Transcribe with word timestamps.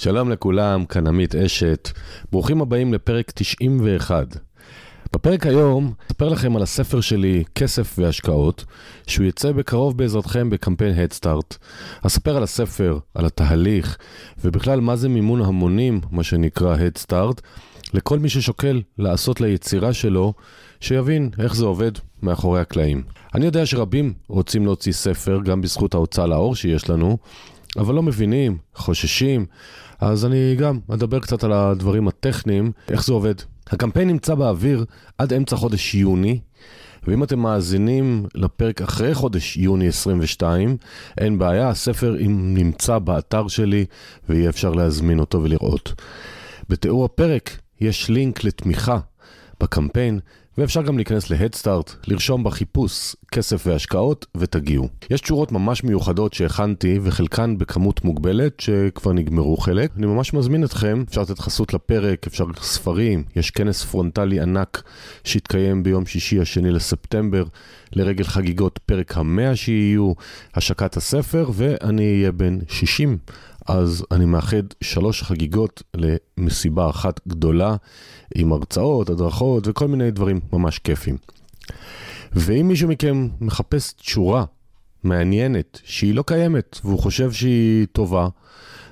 שלום 0.00 0.30
לכולם, 0.30 0.84
כאן 0.84 1.06
עמית 1.06 1.34
אשת. 1.34 1.90
ברוכים 2.32 2.62
הבאים 2.62 2.94
לפרק 2.94 3.30
91. 3.34 4.26
בפרק 5.12 5.46
היום 5.46 5.92
אספר 6.06 6.28
לכם 6.28 6.56
על 6.56 6.62
הספר 6.62 7.00
שלי, 7.00 7.44
כסף 7.54 7.94
והשקעות, 7.98 8.64
שהוא 9.06 9.26
יצא 9.26 9.52
בקרוב 9.52 9.98
בעזרתכם 9.98 10.50
בקמפיין 10.50 10.98
הדסטארט. 10.98 11.56
אספר 12.02 12.36
על 12.36 12.42
הספר, 12.42 12.98
על 13.14 13.26
התהליך, 13.26 13.96
ובכלל 14.44 14.80
מה 14.80 14.96
זה 14.96 15.08
מימון 15.08 15.42
המונים, 15.42 16.00
מה 16.10 16.22
שנקרא 16.22 16.76
הדסטארט, 16.76 17.40
לכל 17.94 18.18
מי 18.18 18.28
ששוקל 18.28 18.82
לעשות 18.98 19.40
ליצירה 19.40 19.92
שלו, 19.92 20.34
שיבין 20.80 21.30
איך 21.38 21.54
זה 21.54 21.64
עובד 21.64 21.92
מאחורי 22.22 22.60
הקלעים. 22.60 23.02
אני 23.34 23.46
יודע 23.46 23.66
שרבים 23.66 24.12
רוצים 24.28 24.64
להוציא 24.64 24.92
ספר, 24.92 25.40
גם 25.44 25.60
בזכות 25.60 25.94
ההוצאה 25.94 26.26
לאור 26.26 26.56
שיש 26.56 26.90
לנו, 26.90 27.18
אבל 27.76 27.94
לא 27.94 28.02
מבינים, 28.02 28.58
חוששים, 28.74 29.46
אז 30.00 30.24
אני 30.24 30.56
גם 30.58 30.78
אדבר 30.94 31.20
קצת 31.20 31.44
על 31.44 31.52
הדברים 31.52 32.08
הטכניים, 32.08 32.72
איך 32.88 33.04
זה 33.04 33.12
עובד. 33.12 33.34
הקמפיין 33.70 34.08
נמצא 34.08 34.34
באוויר 34.34 34.84
עד 35.18 35.32
אמצע 35.32 35.56
חודש 35.56 35.94
יוני, 35.94 36.40
ואם 37.06 37.22
אתם 37.22 37.38
מאזינים 37.38 38.26
לפרק 38.34 38.82
אחרי 38.82 39.14
חודש 39.14 39.56
יוני 39.56 39.88
22, 39.88 40.76
אין 41.18 41.38
בעיה, 41.38 41.68
הספר 41.68 42.16
נמצא 42.28 42.98
באתר 42.98 43.48
שלי 43.48 43.84
ויהיה 44.28 44.48
אפשר 44.48 44.70
להזמין 44.70 45.20
אותו 45.20 45.42
ולראות. 45.42 46.02
בתיאור 46.68 47.04
הפרק 47.04 47.58
יש 47.80 48.08
לינק 48.08 48.44
לתמיכה 48.44 48.98
בקמפיין, 49.60 50.20
ואפשר 50.58 50.82
גם 50.82 50.96
להיכנס 50.96 51.30
להדסטארט, 51.30 51.94
לרשום 52.06 52.44
בחיפוש 52.44 53.16
כסף 53.32 53.66
והשקעות 53.66 54.26
ותגיעו. 54.36 54.88
יש 55.10 55.20
תשורות 55.20 55.52
ממש 55.52 55.84
מיוחדות 55.84 56.34
שהכנתי 56.34 56.98
וחלקן 57.02 57.58
בכמות 57.58 58.04
מוגבלת 58.04 58.60
שכבר 58.60 59.12
נגמרו 59.12 59.56
חלק. 59.56 59.90
אני 59.96 60.06
ממש 60.06 60.34
מזמין 60.34 60.64
אתכם, 60.64 61.04
אפשר 61.08 61.20
לתת 61.20 61.38
חסות 61.38 61.74
לפרק, 61.74 62.26
אפשר 62.26 62.44
ספרים, 62.60 63.24
יש 63.36 63.50
כנס 63.50 63.84
פרונטלי 63.84 64.40
ענק 64.40 64.82
שהתקיים 65.24 65.82
ביום 65.82 66.06
שישי 66.06 66.40
השני 66.40 66.70
לספטמבר 66.70 67.44
לרגל 67.92 68.24
חגיגות 68.24 68.78
פרק 68.86 69.16
המאה 69.16 69.56
שיהיו, 69.56 70.12
השקת 70.54 70.96
הספר 70.96 71.50
ואני 71.54 72.16
אהיה 72.16 72.32
בן 72.32 72.58
60 72.68 73.18
אז 73.68 74.04
אני 74.10 74.24
מאחד 74.24 74.62
שלוש 74.80 75.22
חגיגות 75.22 75.82
למסיבה 75.94 76.90
אחת 76.90 77.20
גדולה, 77.28 77.76
עם 78.34 78.52
הרצאות, 78.52 79.10
הדרכות 79.10 79.68
וכל 79.68 79.88
מיני 79.88 80.10
דברים 80.10 80.40
ממש 80.52 80.78
כיפים. 80.78 81.16
ואם 82.32 82.68
מישהו 82.68 82.88
מכם 82.88 83.28
מחפש 83.40 83.92
תשורה 83.92 84.44
מעניינת, 85.04 85.80
שהיא 85.84 86.14
לא 86.14 86.22
קיימת, 86.26 86.78
והוא 86.84 86.98
חושב 86.98 87.32
שהיא 87.32 87.86
טובה, 87.92 88.28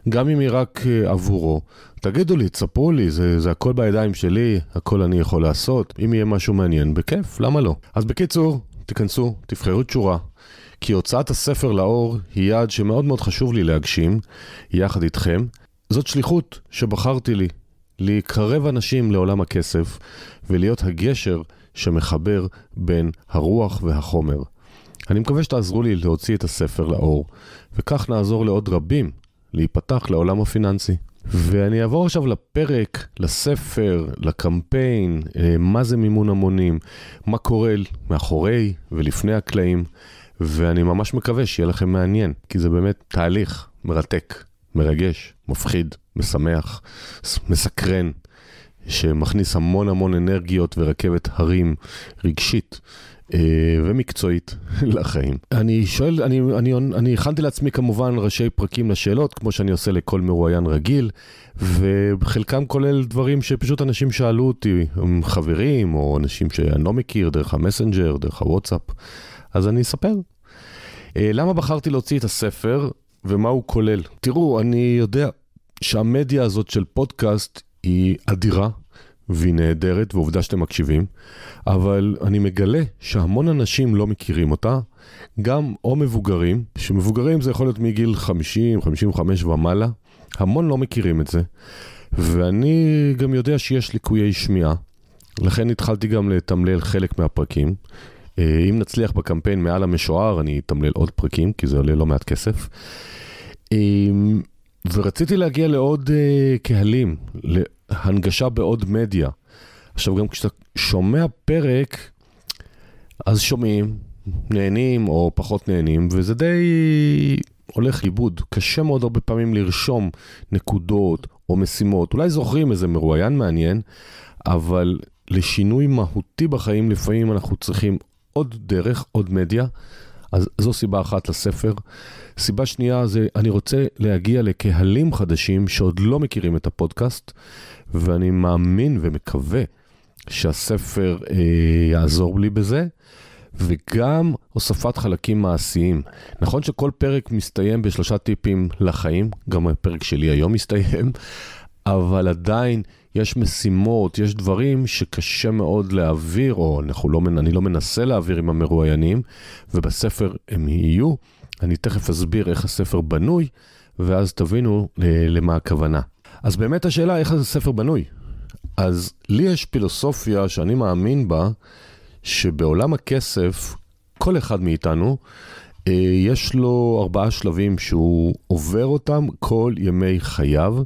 גם 0.08 0.28
אם 0.28 0.38
היא 0.38 0.48
רק 0.52 0.80
אה, 0.86 1.10
עבורו, 1.10 1.60
תגידו 2.00 2.36
לי, 2.36 2.48
תספרו 2.48 2.92
לי, 2.92 3.10
זה, 3.10 3.40
זה 3.40 3.50
הכל 3.50 3.72
בידיים 3.72 4.14
שלי, 4.14 4.60
הכל 4.74 5.02
אני 5.02 5.18
יכול 5.18 5.42
לעשות. 5.42 5.94
אם 6.04 6.14
יהיה 6.14 6.24
משהו 6.24 6.54
מעניין, 6.54 6.94
בכיף, 6.94 7.40
למה 7.40 7.60
לא? 7.60 7.74
אז 7.94 8.04
בקיצור, 8.04 8.60
תיכנסו, 8.86 9.34
תבחרו 9.46 9.82
תשורה. 9.82 10.18
כי 10.80 10.92
הוצאת 10.92 11.30
הספר 11.30 11.72
לאור 11.72 12.18
היא 12.34 12.50
יעד 12.50 12.70
שמאוד 12.70 13.04
מאוד 13.04 13.20
חשוב 13.20 13.52
לי 13.52 13.64
להגשים, 13.64 14.20
יחד 14.70 15.02
איתכם. 15.02 15.46
זאת 15.90 16.06
שליחות 16.06 16.60
שבחרתי 16.70 17.34
לי, 17.34 17.48
לקרב 17.98 18.66
אנשים 18.66 19.12
לעולם 19.12 19.40
הכסף 19.40 19.98
ולהיות 20.50 20.82
הגשר 20.82 21.42
שמחבר 21.74 22.46
בין 22.76 23.10
הרוח 23.28 23.82
והחומר. 23.82 24.38
אני 25.10 25.20
מקווה 25.20 25.42
שתעזרו 25.42 25.82
לי 25.82 25.96
להוציא 25.96 26.36
את 26.36 26.44
הספר 26.44 26.86
לאור, 26.86 27.24
וכך 27.76 28.08
נעזור 28.10 28.44
לעוד 28.44 28.68
רבים 28.68 29.10
להיפתח 29.54 30.10
לעולם 30.10 30.40
הפיננסי. 30.40 30.96
ואני 31.24 31.82
אעבור 31.82 32.04
עכשיו 32.04 32.26
לפרק, 32.26 33.06
לספר, 33.20 34.06
לקמפיין, 34.18 35.22
אה, 35.38 35.56
מה 35.58 35.84
זה 35.84 35.96
מימון 35.96 36.28
המונים, 36.28 36.78
מה 37.26 37.38
קורה 37.38 37.74
מאחורי 38.10 38.74
ולפני 38.92 39.34
הקלעים. 39.34 39.84
ואני 40.40 40.82
ממש 40.82 41.14
מקווה 41.14 41.46
שיהיה 41.46 41.68
לכם 41.68 41.88
מעניין, 41.88 42.32
כי 42.48 42.58
זה 42.58 42.68
באמת 42.68 43.04
תהליך 43.08 43.68
מרתק, 43.84 44.44
מרגש, 44.74 45.34
מפחיד, 45.48 45.94
משמח, 46.16 46.82
מסקרן, 47.48 48.10
שמכניס 48.88 49.56
המון 49.56 49.88
המון 49.88 50.14
אנרגיות 50.14 50.78
ורכבת 50.78 51.28
הרים 51.32 51.74
רגשית. 52.24 52.80
אה, 53.34 53.38
ומקצועית 53.84 54.56
לחיים. 54.82 55.38
אני 55.52 55.86
שואל, 55.86 56.22
אני, 56.22 56.40
אני, 56.40 56.74
אני 56.74 57.14
הכנתי 57.14 57.42
לעצמי 57.42 57.70
כמובן 57.70 58.14
ראשי 58.18 58.50
פרקים 58.50 58.90
לשאלות, 58.90 59.34
כמו 59.34 59.52
שאני 59.52 59.70
עושה 59.70 59.92
לכל 59.92 60.20
מרואיין 60.20 60.66
רגיל, 60.66 61.10
וחלקם 61.56 62.66
כולל 62.66 63.04
דברים 63.04 63.42
שפשוט 63.42 63.82
אנשים 63.82 64.12
שאלו 64.12 64.44
אותי, 64.44 64.86
חברים, 65.22 65.94
או 65.94 66.18
אנשים 66.18 66.50
שאני 66.50 66.84
לא 66.84 66.92
מכיר, 66.92 67.30
דרך 67.30 67.54
המסנג'ר, 67.54 68.16
דרך 68.16 68.42
הוואטסאפ. 68.42 68.82
אז 69.56 69.68
אני 69.68 69.80
אספר. 69.80 70.14
אה, 71.16 71.30
למה 71.32 71.52
בחרתי 71.52 71.90
להוציא 71.90 72.18
את 72.18 72.24
הספר 72.24 72.90
ומה 73.24 73.48
הוא 73.48 73.62
כולל? 73.66 74.02
תראו, 74.20 74.60
אני 74.60 74.96
יודע 74.98 75.28
שהמדיה 75.80 76.42
הזאת 76.42 76.70
של 76.70 76.84
פודקאסט 76.84 77.62
היא 77.82 78.16
אדירה 78.26 78.68
והיא 79.28 79.54
נהדרת, 79.54 80.14
ועובדה 80.14 80.42
שאתם 80.42 80.60
מקשיבים, 80.60 81.06
אבל 81.66 82.16
אני 82.24 82.38
מגלה 82.38 82.82
שהמון 83.00 83.48
אנשים 83.48 83.96
לא 83.96 84.06
מכירים 84.06 84.50
אותה, 84.50 84.78
גם 85.42 85.74
או 85.84 85.96
מבוגרים, 85.96 86.64
שמבוגרים 86.78 87.40
זה 87.40 87.50
יכול 87.50 87.66
להיות 87.66 87.78
מגיל 87.78 88.14
50, 88.14 88.82
55 88.82 89.44
ומעלה, 89.44 89.88
המון 90.38 90.68
לא 90.68 90.78
מכירים 90.78 91.20
את 91.20 91.26
זה, 91.26 91.42
ואני 92.12 93.14
גם 93.16 93.34
יודע 93.34 93.58
שיש 93.58 93.92
ליקויי 93.92 94.32
שמיעה, 94.32 94.74
לכן 95.40 95.70
התחלתי 95.70 96.08
גם 96.08 96.30
לתמלל 96.30 96.80
חלק 96.80 97.18
מהפרקים. 97.18 97.74
אה, 98.38 98.58
אם 98.70 98.78
נצליח 98.78 99.12
בקמפיין 99.12 99.62
מעל 99.62 99.82
המשוער, 99.82 100.40
אני 100.40 100.58
אתמלל 100.58 100.92
עוד 100.94 101.10
פרקים, 101.10 101.52
כי 101.52 101.66
זה 101.66 101.76
עולה 101.76 101.94
לא 101.94 102.06
מעט 102.06 102.24
כסף. 102.24 102.68
אה, 103.72 103.78
ורציתי 104.92 105.36
להגיע 105.36 105.68
לעוד 105.68 106.10
אה, 106.10 106.56
קהלים, 106.62 107.16
להנגשה 107.44 108.48
בעוד 108.48 108.90
מדיה. 108.90 109.28
עכשיו, 109.94 110.14
גם 110.14 110.28
כשאתה 110.28 110.54
שומע 110.76 111.26
פרק, 111.44 112.10
אז 113.26 113.40
שומעים, 113.40 113.98
נהנים 114.50 115.08
או 115.08 115.30
פחות 115.34 115.68
נהנים, 115.68 116.08
וזה 116.12 116.34
די 116.34 116.56
הולך 117.72 118.04
לאיבוד. 118.04 118.40
קשה 118.50 118.82
מאוד 118.82 119.02
הרבה 119.02 119.20
פעמים 119.20 119.54
לרשום 119.54 120.10
נקודות 120.52 121.26
או 121.48 121.56
משימות. 121.56 122.12
אולי 122.12 122.30
זוכרים 122.30 122.70
איזה 122.70 122.86
מרואיין 122.86 123.38
מעניין, 123.38 123.80
אבל 124.46 124.98
לשינוי 125.30 125.86
מהותי 125.86 126.48
בחיים 126.48 126.90
לפעמים 126.90 127.32
אנחנו 127.32 127.56
צריכים 127.56 127.98
עוד 128.36 128.54
דרך, 128.58 129.04
עוד 129.12 129.32
מדיה. 129.32 129.66
אז 130.32 130.48
זו 130.58 130.72
סיבה 130.72 131.00
אחת 131.00 131.28
לספר. 131.28 131.72
סיבה 132.38 132.66
שנייה 132.66 133.06
זה, 133.06 133.26
אני 133.36 133.48
רוצה 133.50 133.84
להגיע 133.98 134.42
לקהלים 134.42 135.12
חדשים 135.12 135.68
שעוד 135.68 136.00
לא 136.00 136.20
מכירים 136.20 136.56
את 136.56 136.66
הפודקאסט, 136.66 137.32
ואני 137.94 138.30
מאמין 138.30 138.98
ומקווה 139.02 139.62
שהספר 140.28 141.18
אה, 141.30 141.36
יעזור 141.90 142.40
לי 142.40 142.50
בזה, 142.50 142.86
וגם 143.54 144.34
הוספת 144.52 144.96
חלקים 144.96 145.42
מעשיים. 145.42 146.02
נכון 146.40 146.62
שכל 146.62 146.90
פרק 146.98 147.30
מסתיים 147.30 147.82
בשלושה 147.82 148.18
טיפים 148.18 148.68
לחיים, 148.80 149.30
גם 149.48 149.66
הפרק 149.66 150.02
שלי 150.02 150.26
היום 150.26 150.52
מסתיים, 150.52 151.12
אבל 151.86 152.28
עדיין 152.28 152.82
יש 153.16 153.36
משימות, 153.36 154.18
יש 154.18 154.34
דברים 154.34 154.86
שקשה 154.86 155.50
מאוד 155.50 155.92
להעביר, 155.92 156.54
או 156.54 156.82
לא, 157.04 157.20
אני 157.38 157.52
לא 157.52 157.62
מנסה 157.62 158.04
להעביר 158.04 158.38
עם 158.38 158.50
המרואיינים, 158.50 159.22
ובספר 159.74 160.32
הם 160.48 160.68
יהיו. 160.68 161.14
אני 161.62 161.76
תכף 161.76 162.10
אסביר 162.10 162.50
איך 162.50 162.64
הספר 162.64 163.00
בנוי, 163.00 163.48
ואז 163.98 164.32
תבינו 164.32 164.88
אה, 165.02 165.26
למה 165.28 165.56
הכוונה. 165.56 166.00
אז 166.42 166.56
באמת 166.56 166.84
השאלה 166.84 167.18
איך 167.18 167.32
הספר 167.32 167.72
בנוי. 167.72 168.04
אז 168.76 169.12
לי 169.28 169.42
יש 169.42 169.64
פילוסופיה 169.64 170.48
שאני 170.48 170.74
מאמין 170.74 171.28
בה, 171.28 171.48
שבעולם 172.22 172.94
הכסף, 172.94 173.74
כל 174.18 174.38
אחד 174.38 174.62
מאיתנו, 174.62 175.16
אה, 175.88 175.92
יש 176.26 176.54
לו 176.54 177.00
ארבעה 177.02 177.30
שלבים 177.30 177.78
שהוא 177.78 178.34
עובר 178.46 178.86
אותם 178.86 179.26
כל 179.38 179.74
ימי 179.78 180.20
חייו. 180.20 180.76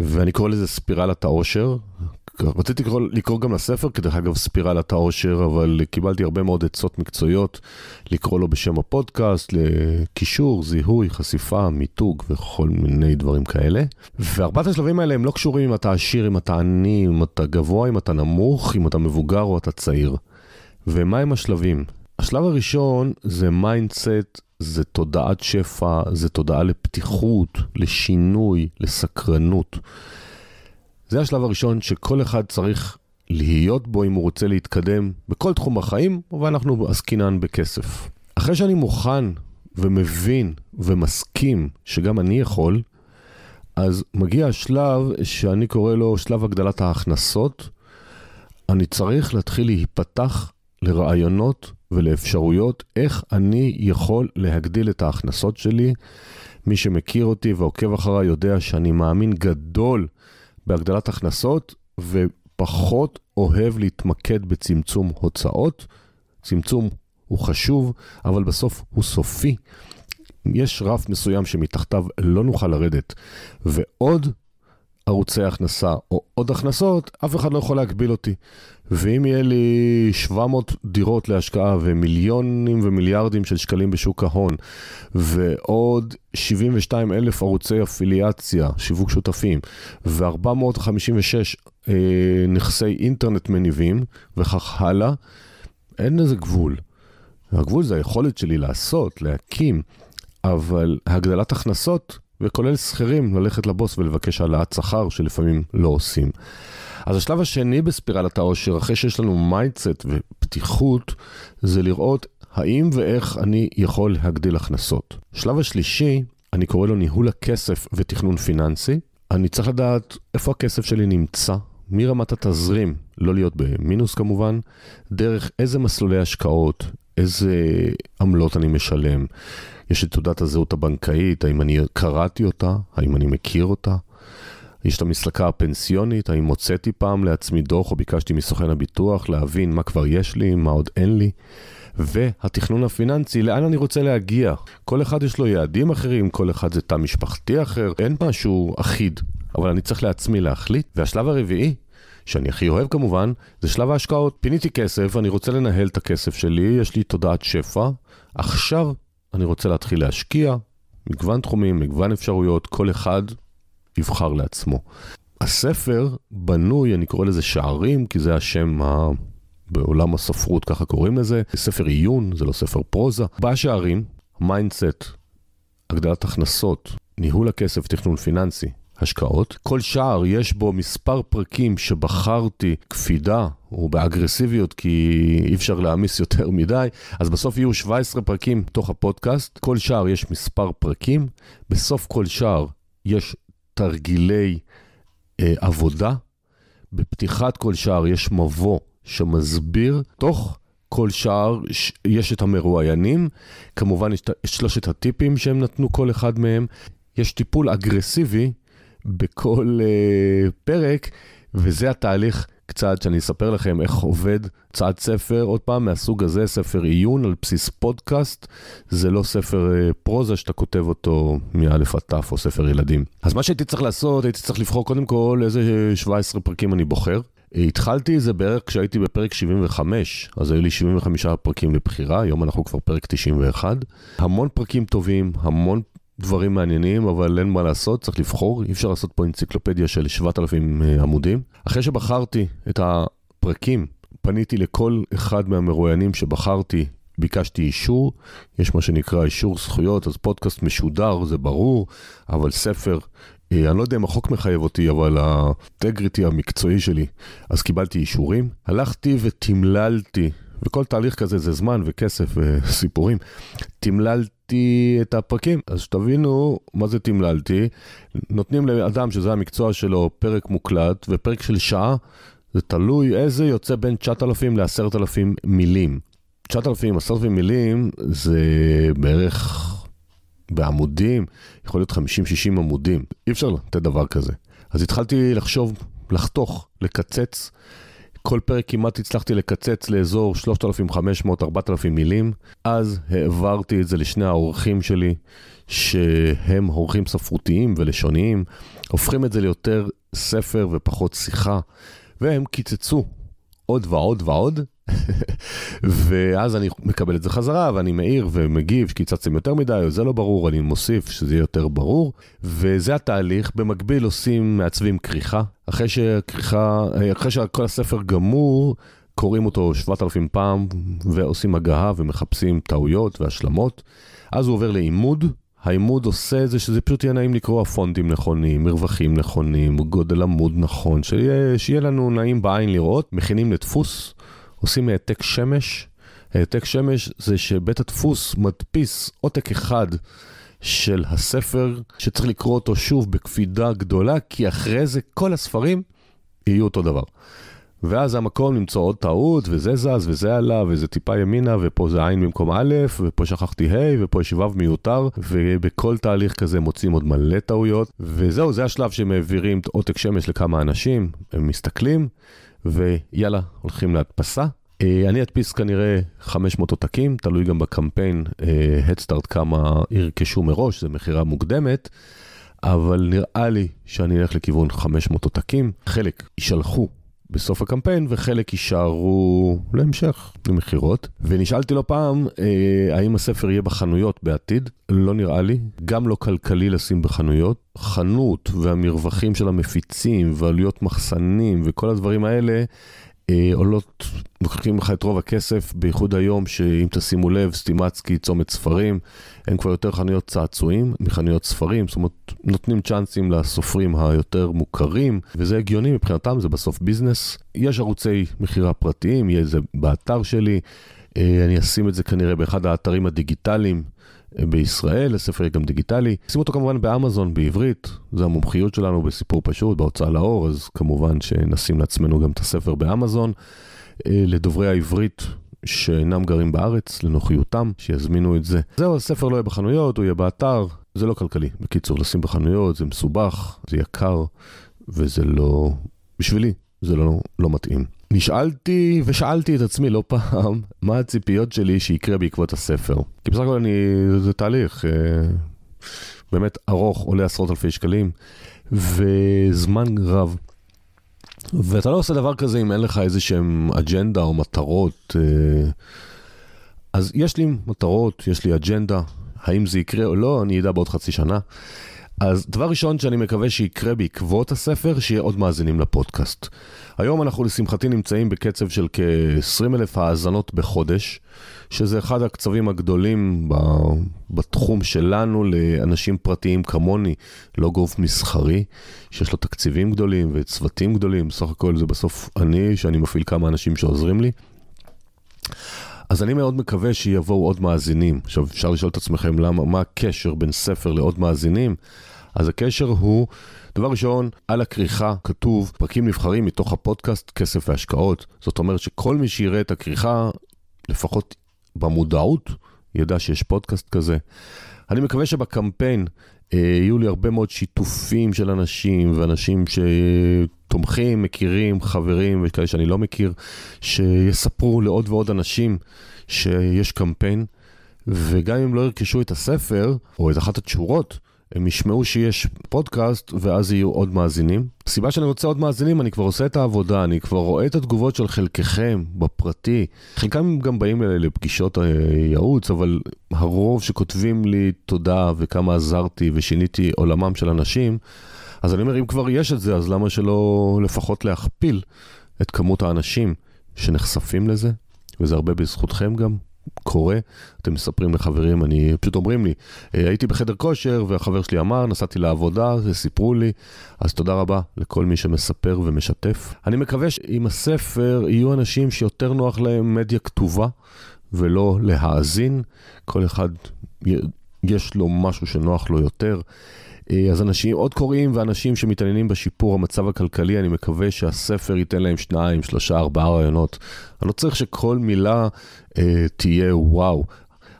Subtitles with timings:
[0.00, 1.76] ואני קורא לזה ספירלת העושר.
[2.40, 7.60] רציתי לקרוא, לקרוא גם לספר, כדרך אגב ספירלת העושר, אבל קיבלתי הרבה מאוד עצות מקצועיות
[8.10, 13.82] לקרוא לו בשם הפודקאסט, לקישור, זיהוי, חשיפה, מיתוג וכל מיני דברים כאלה.
[14.18, 17.88] וארבעת השלבים האלה הם לא קשורים אם אתה עשיר, אם אתה עני, אם אתה גבוה,
[17.88, 20.16] אם אתה נמוך, אם אתה מבוגר או אתה צעיר.
[20.86, 21.84] ומה הם השלבים?
[22.18, 29.78] השלב הראשון זה mindset זה תודעת שפע, זה תודעה לפתיחות, לשינוי, לסקרנות.
[31.08, 32.98] זה השלב הראשון שכל אחד צריך
[33.30, 38.10] להיות בו אם הוא רוצה להתקדם בכל תחום החיים, ואנחנו עסקינן בכסף.
[38.34, 39.24] אחרי שאני מוכן
[39.74, 42.82] ומבין ומסכים שגם אני יכול,
[43.76, 47.68] אז מגיע השלב שאני קורא לו שלב הגדלת ההכנסות.
[48.68, 50.52] אני צריך להתחיל להיפתח
[50.82, 55.94] לרעיונות ולאפשרויות איך אני יכול להגדיל את ההכנסות שלי.
[56.66, 60.06] מי שמכיר אותי ועוקב אחריי יודע שאני מאמין גדול
[60.66, 65.86] בהגדלת הכנסות ופחות אוהב להתמקד בצמצום הוצאות.
[66.42, 66.88] צמצום
[67.26, 67.92] הוא חשוב,
[68.24, 69.56] אבל בסוף הוא סופי.
[70.46, 73.14] יש רף מסוים שמתחתיו לא נוכל לרדת,
[73.64, 74.32] ועוד
[75.10, 78.34] ערוצי הכנסה או עוד הכנסות, אף אחד לא יכול להגביל אותי.
[78.90, 84.56] ואם יהיה לי 700 דירות להשקעה ומיליונים ומיליארדים של שקלים בשוק ההון,
[85.14, 89.60] ועוד 72 אלף ערוצי אפיליאציה, שיווק שותפים,
[90.06, 91.56] ו-456
[91.88, 91.94] אה,
[92.48, 94.04] נכסי אינטרנט מניבים,
[94.36, 95.12] וכך הלאה,
[95.98, 96.76] אין לזה גבול.
[97.52, 99.82] הגבול זה היכולת שלי לעשות, להקים,
[100.44, 106.30] אבל הגדלת הכנסות, וכולל שכירים, ללכת לבוס ולבקש העלאת שכר שלפעמים לא עושים.
[107.06, 111.14] אז השלב השני בספירלת העושר, אחרי שיש לנו mindset ופתיחות,
[111.62, 115.16] זה לראות האם ואיך אני יכול להגדיל הכנסות.
[115.32, 116.22] שלב השלישי,
[116.52, 119.00] אני קורא לו ניהול הכסף ותכנון פיננסי.
[119.30, 121.56] אני צריך לדעת איפה הכסף שלי נמצא,
[121.90, 124.60] מרמת התזרים, לא להיות במינוס כמובן,
[125.12, 126.86] דרך איזה מסלולי השקעות,
[127.18, 127.54] איזה
[128.20, 129.26] עמלות אני משלם.
[129.90, 133.96] יש את תעודת הזהות הבנקאית, האם אני קראתי אותה, האם אני מכיר אותה.
[134.84, 139.82] יש את המסלקה הפנסיונית, האם הוצאתי פעם לעצמי דוח או ביקשתי מסוכן הביטוח להבין מה
[139.82, 141.30] כבר יש לי, מה עוד אין לי.
[141.94, 144.54] והתכנון הפיננסי, לאן אני רוצה להגיע.
[144.84, 149.20] כל אחד יש לו יעדים אחרים, כל אחד זה תא משפחתי אחר, אין משהו אחיד,
[149.58, 150.86] אבל אני צריך לעצמי להחליט.
[150.96, 151.74] והשלב הרביעי,
[152.26, 154.36] שאני הכי אוהב כמובן, זה שלב ההשקעות.
[154.40, 157.88] פיניתי כסף, אני רוצה לנהל את הכסף שלי, יש לי תודעת שפע.
[158.34, 158.92] עכשיו
[159.34, 160.56] אני רוצה להתחיל להשקיע,
[161.10, 163.22] מגוון תחומים, מגוון אפשרויות, כל אחד
[163.98, 164.80] יבחר לעצמו.
[165.40, 169.08] הספר בנוי, אני קורא לזה שערים, כי זה השם ה...
[169.70, 171.42] בעולם הספרות, ככה קוראים לזה.
[171.56, 173.24] ספר עיון, זה לא ספר פרוזה.
[173.40, 174.04] בשערים,
[174.40, 175.04] mindset,
[175.90, 178.70] הגדלת הכנסות, ניהול הכסף, תכנון פיננסי,
[179.02, 179.58] השקעות.
[179.62, 186.50] כל שער יש בו מספר פרקים שבחרתי קפידה או באגרסיביות כי אי אפשר להעמיס יותר
[186.50, 186.88] מדי,
[187.20, 189.58] אז בסוף יהיו 17 פרקים תוך הפודקאסט.
[189.58, 191.26] כל שער יש מספר פרקים,
[191.70, 192.66] בסוף כל שער
[193.04, 193.36] יש
[193.74, 194.58] תרגילי
[195.40, 196.14] אה, עבודה.
[196.92, 200.58] בפתיחת כל שער יש מבוא שמסביר, תוך
[200.88, 201.60] כל שער
[202.04, 203.28] יש את המרואיינים,
[203.76, 206.66] כמובן יש את שלושת הטיפים שהם נתנו כל אחד מהם.
[207.16, 208.52] יש טיפול אגרסיבי
[209.06, 211.10] בכל uh, פרק,
[211.54, 214.40] וזה התהליך קצת שאני אספר לכם איך עובד
[214.72, 218.46] צעד ספר, עוד פעם, מהסוג הזה, ספר עיון על בסיס פודקאסט,
[218.88, 223.04] זה לא ספר uh, פרוזה שאתה כותב אותו מאלף עד תף או ספר ילדים.
[223.22, 227.20] אז מה שהייתי צריך לעשות, הייתי צריך לבחור קודם כל איזה 17 פרקים אני בוחר.
[227.54, 232.64] התחלתי את זה בערך כשהייתי בפרק 75, אז היו לי 75 פרקים לבחירה, היום אנחנו
[232.64, 233.76] כבר פרק 91.
[234.18, 235.80] המון פרקים טובים, המון
[236.20, 240.82] דברים מעניינים, אבל אין מה לעשות, צריך לבחור, אי אפשר לעשות פה אנציקלופדיה של 7,000
[240.82, 241.42] אה, עמודים.
[241.64, 243.86] אחרי שבחרתי את הפרקים,
[244.22, 246.86] פניתי לכל אחד מהמרואיינים שבחרתי,
[247.18, 248.12] ביקשתי אישור,
[248.58, 251.86] יש מה שנקרא אישור זכויות, אז פודקאסט משודר, זה ברור,
[252.28, 252.98] אבל ספר,
[253.52, 257.06] אה, אני לא יודע אם החוק מחייב אותי, אבל האינטגריטי המקצועי שלי,
[257.50, 258.48] אז קיבלתי אישורים.
[258.66, 260.30] הלכתי ותמללתי,
[260.62, 263.18] וכל תהליך כזה זה זמן וכסף וסיפורים.
[263.80, 264.30] תמללתי.
[265.00, 265.60] את הפרקים.
[265.66, 267.68] אז שתבינו מה זה תמללתי.
[268.30, 271.96] נותנים לאדם שזה המקצוע שלו פרק מוקלט, ופרק של שעה,
[272.54, 275.06] זה תלוי איזה יוצא בין 9,000 ל-10,000
[275.44, 276.00] מילים.
[276.48, 278.40] 9,000, 10,000 מילים זה
[278.98, 279.66] בערך
[280.50, 281.26] בעמודים,
[281.66, 281.96] יכול להיות 50-60
[282.46, 283.04] עמודים.
[283.26, 284.32] אי אפשר לתת דבר כזה.
[284.70, 285.72] אז התחלתי לחשוב,
[286.10, 287.50] לחתוך, לקצץ.
[288.22, 292.32] כל פרק כמעט הצלחתי לקצץ לאזור 3,500-4,000 מילים.
[292.64, 295.14] אז העברתי את זה לשני האורחים שלי,
[295.66, 298.44] שהם אורחים ספרותיים ולשוניים,
[298.90, 301.60] הופכים את זה ליותר ספר ופחות שיחה,
[302.20, 303.06] והם קיצצו
[303.66, 304.60] עוד ועוד ועוד,
[305.82, 310.48] ואז אני מקבל את זה חזרה, ואני מעיר ומגיב שקיצצתם יותר מדי, זה לא ברור,
[310.48, 313.50] אני מוסיף שזה יהיה יותר ברור, וזה התהליך.
[313.54, 315.42] במקביל עושים, מעצבים כריכה.
[315.66, 318.76] אחרי שכריכה, אחרי שכל הספר גמור,
[319.14, 320.66] קוראים אותו 7,000 פעם
[321.04, 323.82] ועושים הגהה ומחפשים טעויות והשלמות.
[324.32, 325.24] אז הוא עובר לעימוד,
[325.62, 330.52] העימוד עושה את זה שזה פשוט יהיה נעים לקרוא הפונטים נכונים, מרווחים נכונים, גודל עמוד
[330.56, 334.14] נכון, שיהיה, שיהיה לנו נעים בעין לראות, מכינים לדפוס,
[334.60, 335.88] עושים העתק שמש.
[336.34, 339.86] העתק שמש זה שבית הדפוס מדפיס עותק אחד
[340.60, 345.82] של הספר, שצריך לקרוא אותו שוב בקפידה גדולה, כי אחרי זה כל הספרים
[346.46, 347.02] יהיו אותו דבר.
[347.82, 352.20] ואז המקום למצוא עוד טעות, וזה זז, וזה עלה, וזה טיפה ימינה, ופה זה עין
[352.20, 357.40] במקום א', ופה שכחתי ה', ופה יש ו' מיותר, ובכל תהליך כזה מוצאים עוד מלא
[357.40, 362.08] טעויות, וזהו, זה השלב שהם מעבירים עותק שמש לכמה אנשים, הם מסתכלים,
[362.64, 364.46] ויאללה, הולכים להדפסה.
[364.82, 368.94] אה, אני אדפיס כנראה 500 עותקים, תלוי גם בקמפיין אה,
[369.30, 371.88] כמה ירכשו מראש, זו מכירה מוקדמת.
[372.62, 376.88] אבל נראה לי שאני אלך לכיוון 500 עותקים, חלק יישלחו
[377.30, 381.08] בסוף הקמפיין, וחלק יישארו להמשך, למכירות.
[381.20, 384.70] ונשאלתי לא פעם, אה, האם הספר יהיה בחנויות בעתיד?
[384.88, 385.60] לא נראה לי.
[385.84, 387.56] גם לא כלכלי לשים בחנויות.
[387.78, 392.64] חנות והמרווחים של המפיצים ועלויות מחסנים וכל הדברים האלה,
[393.54, 394.06] עולות,
[394.40, 398.98] לוקחים לך את רוב הכסף, בייחוד היום, שאם תשימו לב, סטימצקי, צומת ספרים,
[399.48, 405.58] אין כבר יותר חנויות צעצועים מחנויות ספרים, זאת אומרת, נותנים צ'אנסים לסופרים היותר מוכרים, וזה
[405.58, 407.38] הגיוני מבחינתם, זה בסוף ביזנס.
[407.54, 410.60] יש ערוצי מכירה פרטיים, יהיה זה באתר שלי,
[411.16, 413.82] אה, אני אשים את זה כנראה באחד האתרים הדיגיטליים.
[414.38, 416.16] בישראל, הספר יהיה גם דיגיטלי.
[416.28, 421.78] שים אותו כמובן באמזון בעברית, זה המומחיות שלנו בסיפור פשוט, בהוצאה לאור, אז כמובן שנשים
[421.78, 423.32] לעצמנו גם את הספר באמזון.
[424.06, 425.22] אה, לדוברי העברית
[425.64, 428.60] שאינם גרים בארץ, לנוחיותם, שיזמינו את זה.
[428.76, 431.50] זהו, הספר לא יהיה בחנויות, הוא יהיה באתר, זה לא כלכלי.
[431.60, 434.24] בקיצור, לשים בחנויות זה מסובך, זה יקר,
[434.88, 435.70] וזה לא...
[436.18, 437.99] בשבילי, זה לא, לא מתאים.
[438.12, 442.96] נשאלתי ושאלתי את עצמי לא פעם, מה הציפיות שלי שיקרה בעקבות הספר.
[443.24, 443.70] כי בסך הכל אני,
[444.20, 444.90] זה תהליך אה,
[446.32, 448.10] באמת ארוך, עולה עשרות אלפי שקלים,
[448.72, 450.36] וזמן רב.
[451.52, 455.16] ואתה לא עושה דבר כזה אם אין לך איזה שהם אג'נדה או מטרות.
[455.16, 455.70] אה,
[456.92, 459.02] אז יש לי מטרות, יש לי אג'נדה,
[459.42, 461.38] האם זה יקרה או לא, אני אדע בעוד חצי שנה.
[462.20, 466.48] אז דבר ראשון שאני מקווה שיקרה בעקבות הספר, שיהיה עוד מאזינים לפודקאסט.
[466.98, 471.20] היום אנחנו לשמחתי נמצאים בקצב של כ-20 אלף האזנות בחודש,
[471.70, 473.48] שזה אחד הקצבים הגדולים
[474.30, 477.14] בתחום שלנו לאנשים פרטיים כמוני,
[477.58, 478.64] לא גוף מסחרי,
[479.10, 483.76] שיש לו תקציבים גדולים וצוותים גדולים, בסך הכל זה בסוף אני, שאני מפעיל כמה אנשים
[483.76, 484.30] שעוזרים לי.
[486.10, 488.20] אז אני מאוד מקווה שיבואו עוד מאזינים.
[488.24, 491.76] עכשיו, אפשר לשאול את עצמכם למה, מה הקשר בין ספר לעוד מאזינים?
[492.34, 493.26] אז הקשר הוא,
[493.74, 498.26] דבר ראשון, על הכריכה כתוב פרקים נבחרים מתוך הפודקאסט כסף והשקעות.
[498.40, 500.30] זאת אומרת שכל מי שיראה את הכריכה,
[500.88, 501.34] לפחות
[501.76, 502.50] במודעות,
[502.94, 504.18] ידע שיש פודקאסט כזה.
[504.90, 506.06] אני מקווה שבקמפיין
[506.54, 512.98] אה, יהיו לי הרבה מאוד שיתופים של אנשים, ואנשים שתומכים, מכירים, חברים, וכאלה שאני לא
[512.98, 513.32] מכיר,
[513.80, 515.78] שיספרו לעוד ועוד אנשים
[516.28, 517.46] שיש קמפיין,
[518.06, 521.18] וגם אם לא ירכשו את הספר, או את אחת התשורות,
[521.54, 524.68] הם ישמעו שיש פודקאסט ואז יהיו עוד מאזינים.
[524.86, 528.16] הסיבה שאני רוצה עוד מאזינים, אני כבר עושה את העבודה, אני כבר רואה את התגובות
[528.16, 529.86] של חלקכם בפרטי.
[530.16, 531.78] חלקם גם באים אליי לפגישות
[532.12, 537.98] ייעוץ, אבל הרוב שכותבים לי תודה וכמה עזרתי ושיניתי עולמם של אנשים,
[538.62, 541.82] אז אני אומר, אם כבר יש את זה, אז למה שלא לפחות להכפיל
[542.42, 543.34] את כמות האנשים
[543.76, 544.70] שנחשפים לזה?
[545.20, 546.36] וזה הרבה בזכותכם גם.
[546.82, 547.18] קורה,
[547.62, 549.54] אתם מספרים לחברים, אני, פשוט אומרים לי,
[549.94, 553.52] אה, הייתי בחדר כושר והחבר שלי אמר, נסעתי לעבודה, וסיפרו לי,
[554.00, 556.54] אז תודה רבה לכל מי שמספר ומשתף.
[556.66, 560.68] אני מקווה שעם הספר יהיו אנשים שיותר נוח להם מדיה כתובה
[561.32, 562.62] ולא להאזין,
[563.04, 563.48] כל אחד
[564.62, 566.40] יש לו משהו שנוח לו יותר.
[567.10, 572.16] אה, אז אנשים, עוד קוראים ואנשים שמתעניינים בשיפור המצב הכלכלי, אני מקווה שהספר ייתן להם
[572.16, 573.78] שניים, שלושה, ארבעה רעיונות.
[574.22, 575.48] אני לא צריך שכל מילה
[575.98, 577.24] אה, תהיה וואו.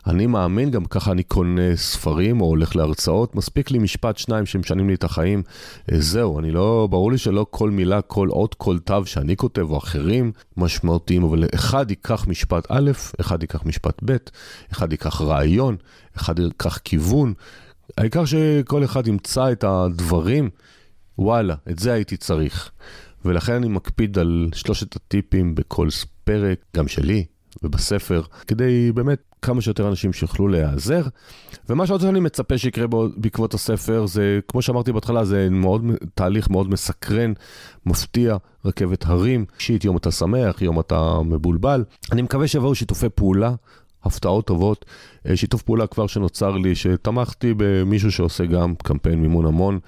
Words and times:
אני 0.06 0.26
מאמין, 0.26 0.70
גם 0.70 0.84
ככה 0.84 1.12
אני 1.12 1.22
קונה 1.22 1.76
ספרים 1.76 2.40
או 2.40 2.46
הולך 2.46 2.76
להרצאות, 2.76 3.34
מספיק 3.34 3.70
לי 3.70 3.78
משפט 3.78 4.18
שניים 4.18 4.46
שמשנים 4.46 4.88
לי 4.88 4.94
את 4.94 5.04
החיים. 5.04 5.42
אה, 5.92 6.00
זהו, 6.00 6.38
אני 6.38 6.50
לא, 6.50 6.88
ברור 6.90 7.12
לי 7.12 7.18
שלא 7.18 7.46
כל 7.50 7.70
מילה, 7.70 8.02
כל 8.02 8.28
אות, 8.30 8.54
כל 8.54 8.78
תו 8.78 9.06
שאני 9.06 9.36
כותב 9.36 9.66
או 9.70 9.78
אחרים 9.78 10.32
משמעותיים, 10.56 11.22
אבל 11.22 11.44
אחד 11.54 11.90
ייקח 11.90 12.26
משפט 12.28 12.66
א', 12.68 12.90
אחד 13.20 13.42
ייקח 13.42 13.64
משפט 13.64 14.00
ב', 14.04 14.16
אחד 14.72 14.92
ייקח 14.92 15.20
רעיון, 15.20 15.76
אחד 16.16 16.38
ייקח 16.38 16.78
כיוון. 16.78 17.34
העיקר 17.98 18.24
שכל 18.24 18.84
אחד 18.84 19.06
ימצא 19.06 19.52
את 19.52 19.64
הדברים, 19.64 20.50
וואלה, 21.18 21.54
את 21.70 21.78
זה 21.78 21.92
הייתי 21.92 22.16
צריך. 22.16 22.70
ולכן 23.24 23.52
אני 23.52 23.68
מקפיד 23.68 24.18
על 24.18 24.48
שלושת 24.54 24.96
הטיפים 24.96 25.54
בכל 25.54 25.88
פרק, 26.24 26.58
גם 26.76 26.88
שלי 26.88 27.24
ובספר, 27.62 28.22
כדי 28.46 28.92
באמת 28.92 29.18
כמה 29.42 29.60
שיותר 29.60 29.88
אנשים 29.88 30.12
שיוכלו 30.12 30.48
להיעזר. 30.48 31.02
ומה 31.68 31.86
שעוד 31.86 32.04
אני 32.04 32.20
מצפה 32.20 32.58
שיקרה 32.58 32.86
בעקבות 33.16 33.54
הספר 33.54 34.06
זה, 34.06 34.40
כמו 34.48 34.62
שאמרתי 34.62 34.92
בהתחלה, 34.92 35.24
זה 35.24 35.48
מאוד, 35.50 35.82
תהליך 36.14 36.50
מאוד 36.50 36.70
מסקרן, 36.70 37.32
מפתיע, 37.86 38.36
רכבת 38.64 39.06
הרים, 39.06 39.44
אישית 39.58 39.84
יום 39.84 39.96
אתה 39.96 40.10
שמח, 40.10 40.62
יום 40.62 40.80
אתה 40.80 41.18
מבולבל. 41.24 41.84
אני 42.12 42.22
מקווה 42.22 42.48
שיבואו 42.48 42.74
שיתופי 42.74 43.08
פעולה. 43.14 43.54
הפתעות 44.04 44.46
טובות, 44.46 44.84
אה, 45.28 45.36
שיתוף 45.36 45.62
פעולה 45.62 45.86
כבר 45.86 46.06
שנוצר 46.06 46.50
לי, 46.50 46.74
שתמכתי 46.74 47.54
במישהו 47.56 48.12
שעושה 48.12 48.46
גם 48.46 48.74
קמפיין 48.74 49.20
מימון 49.20 49.46
המון 49.46 49.78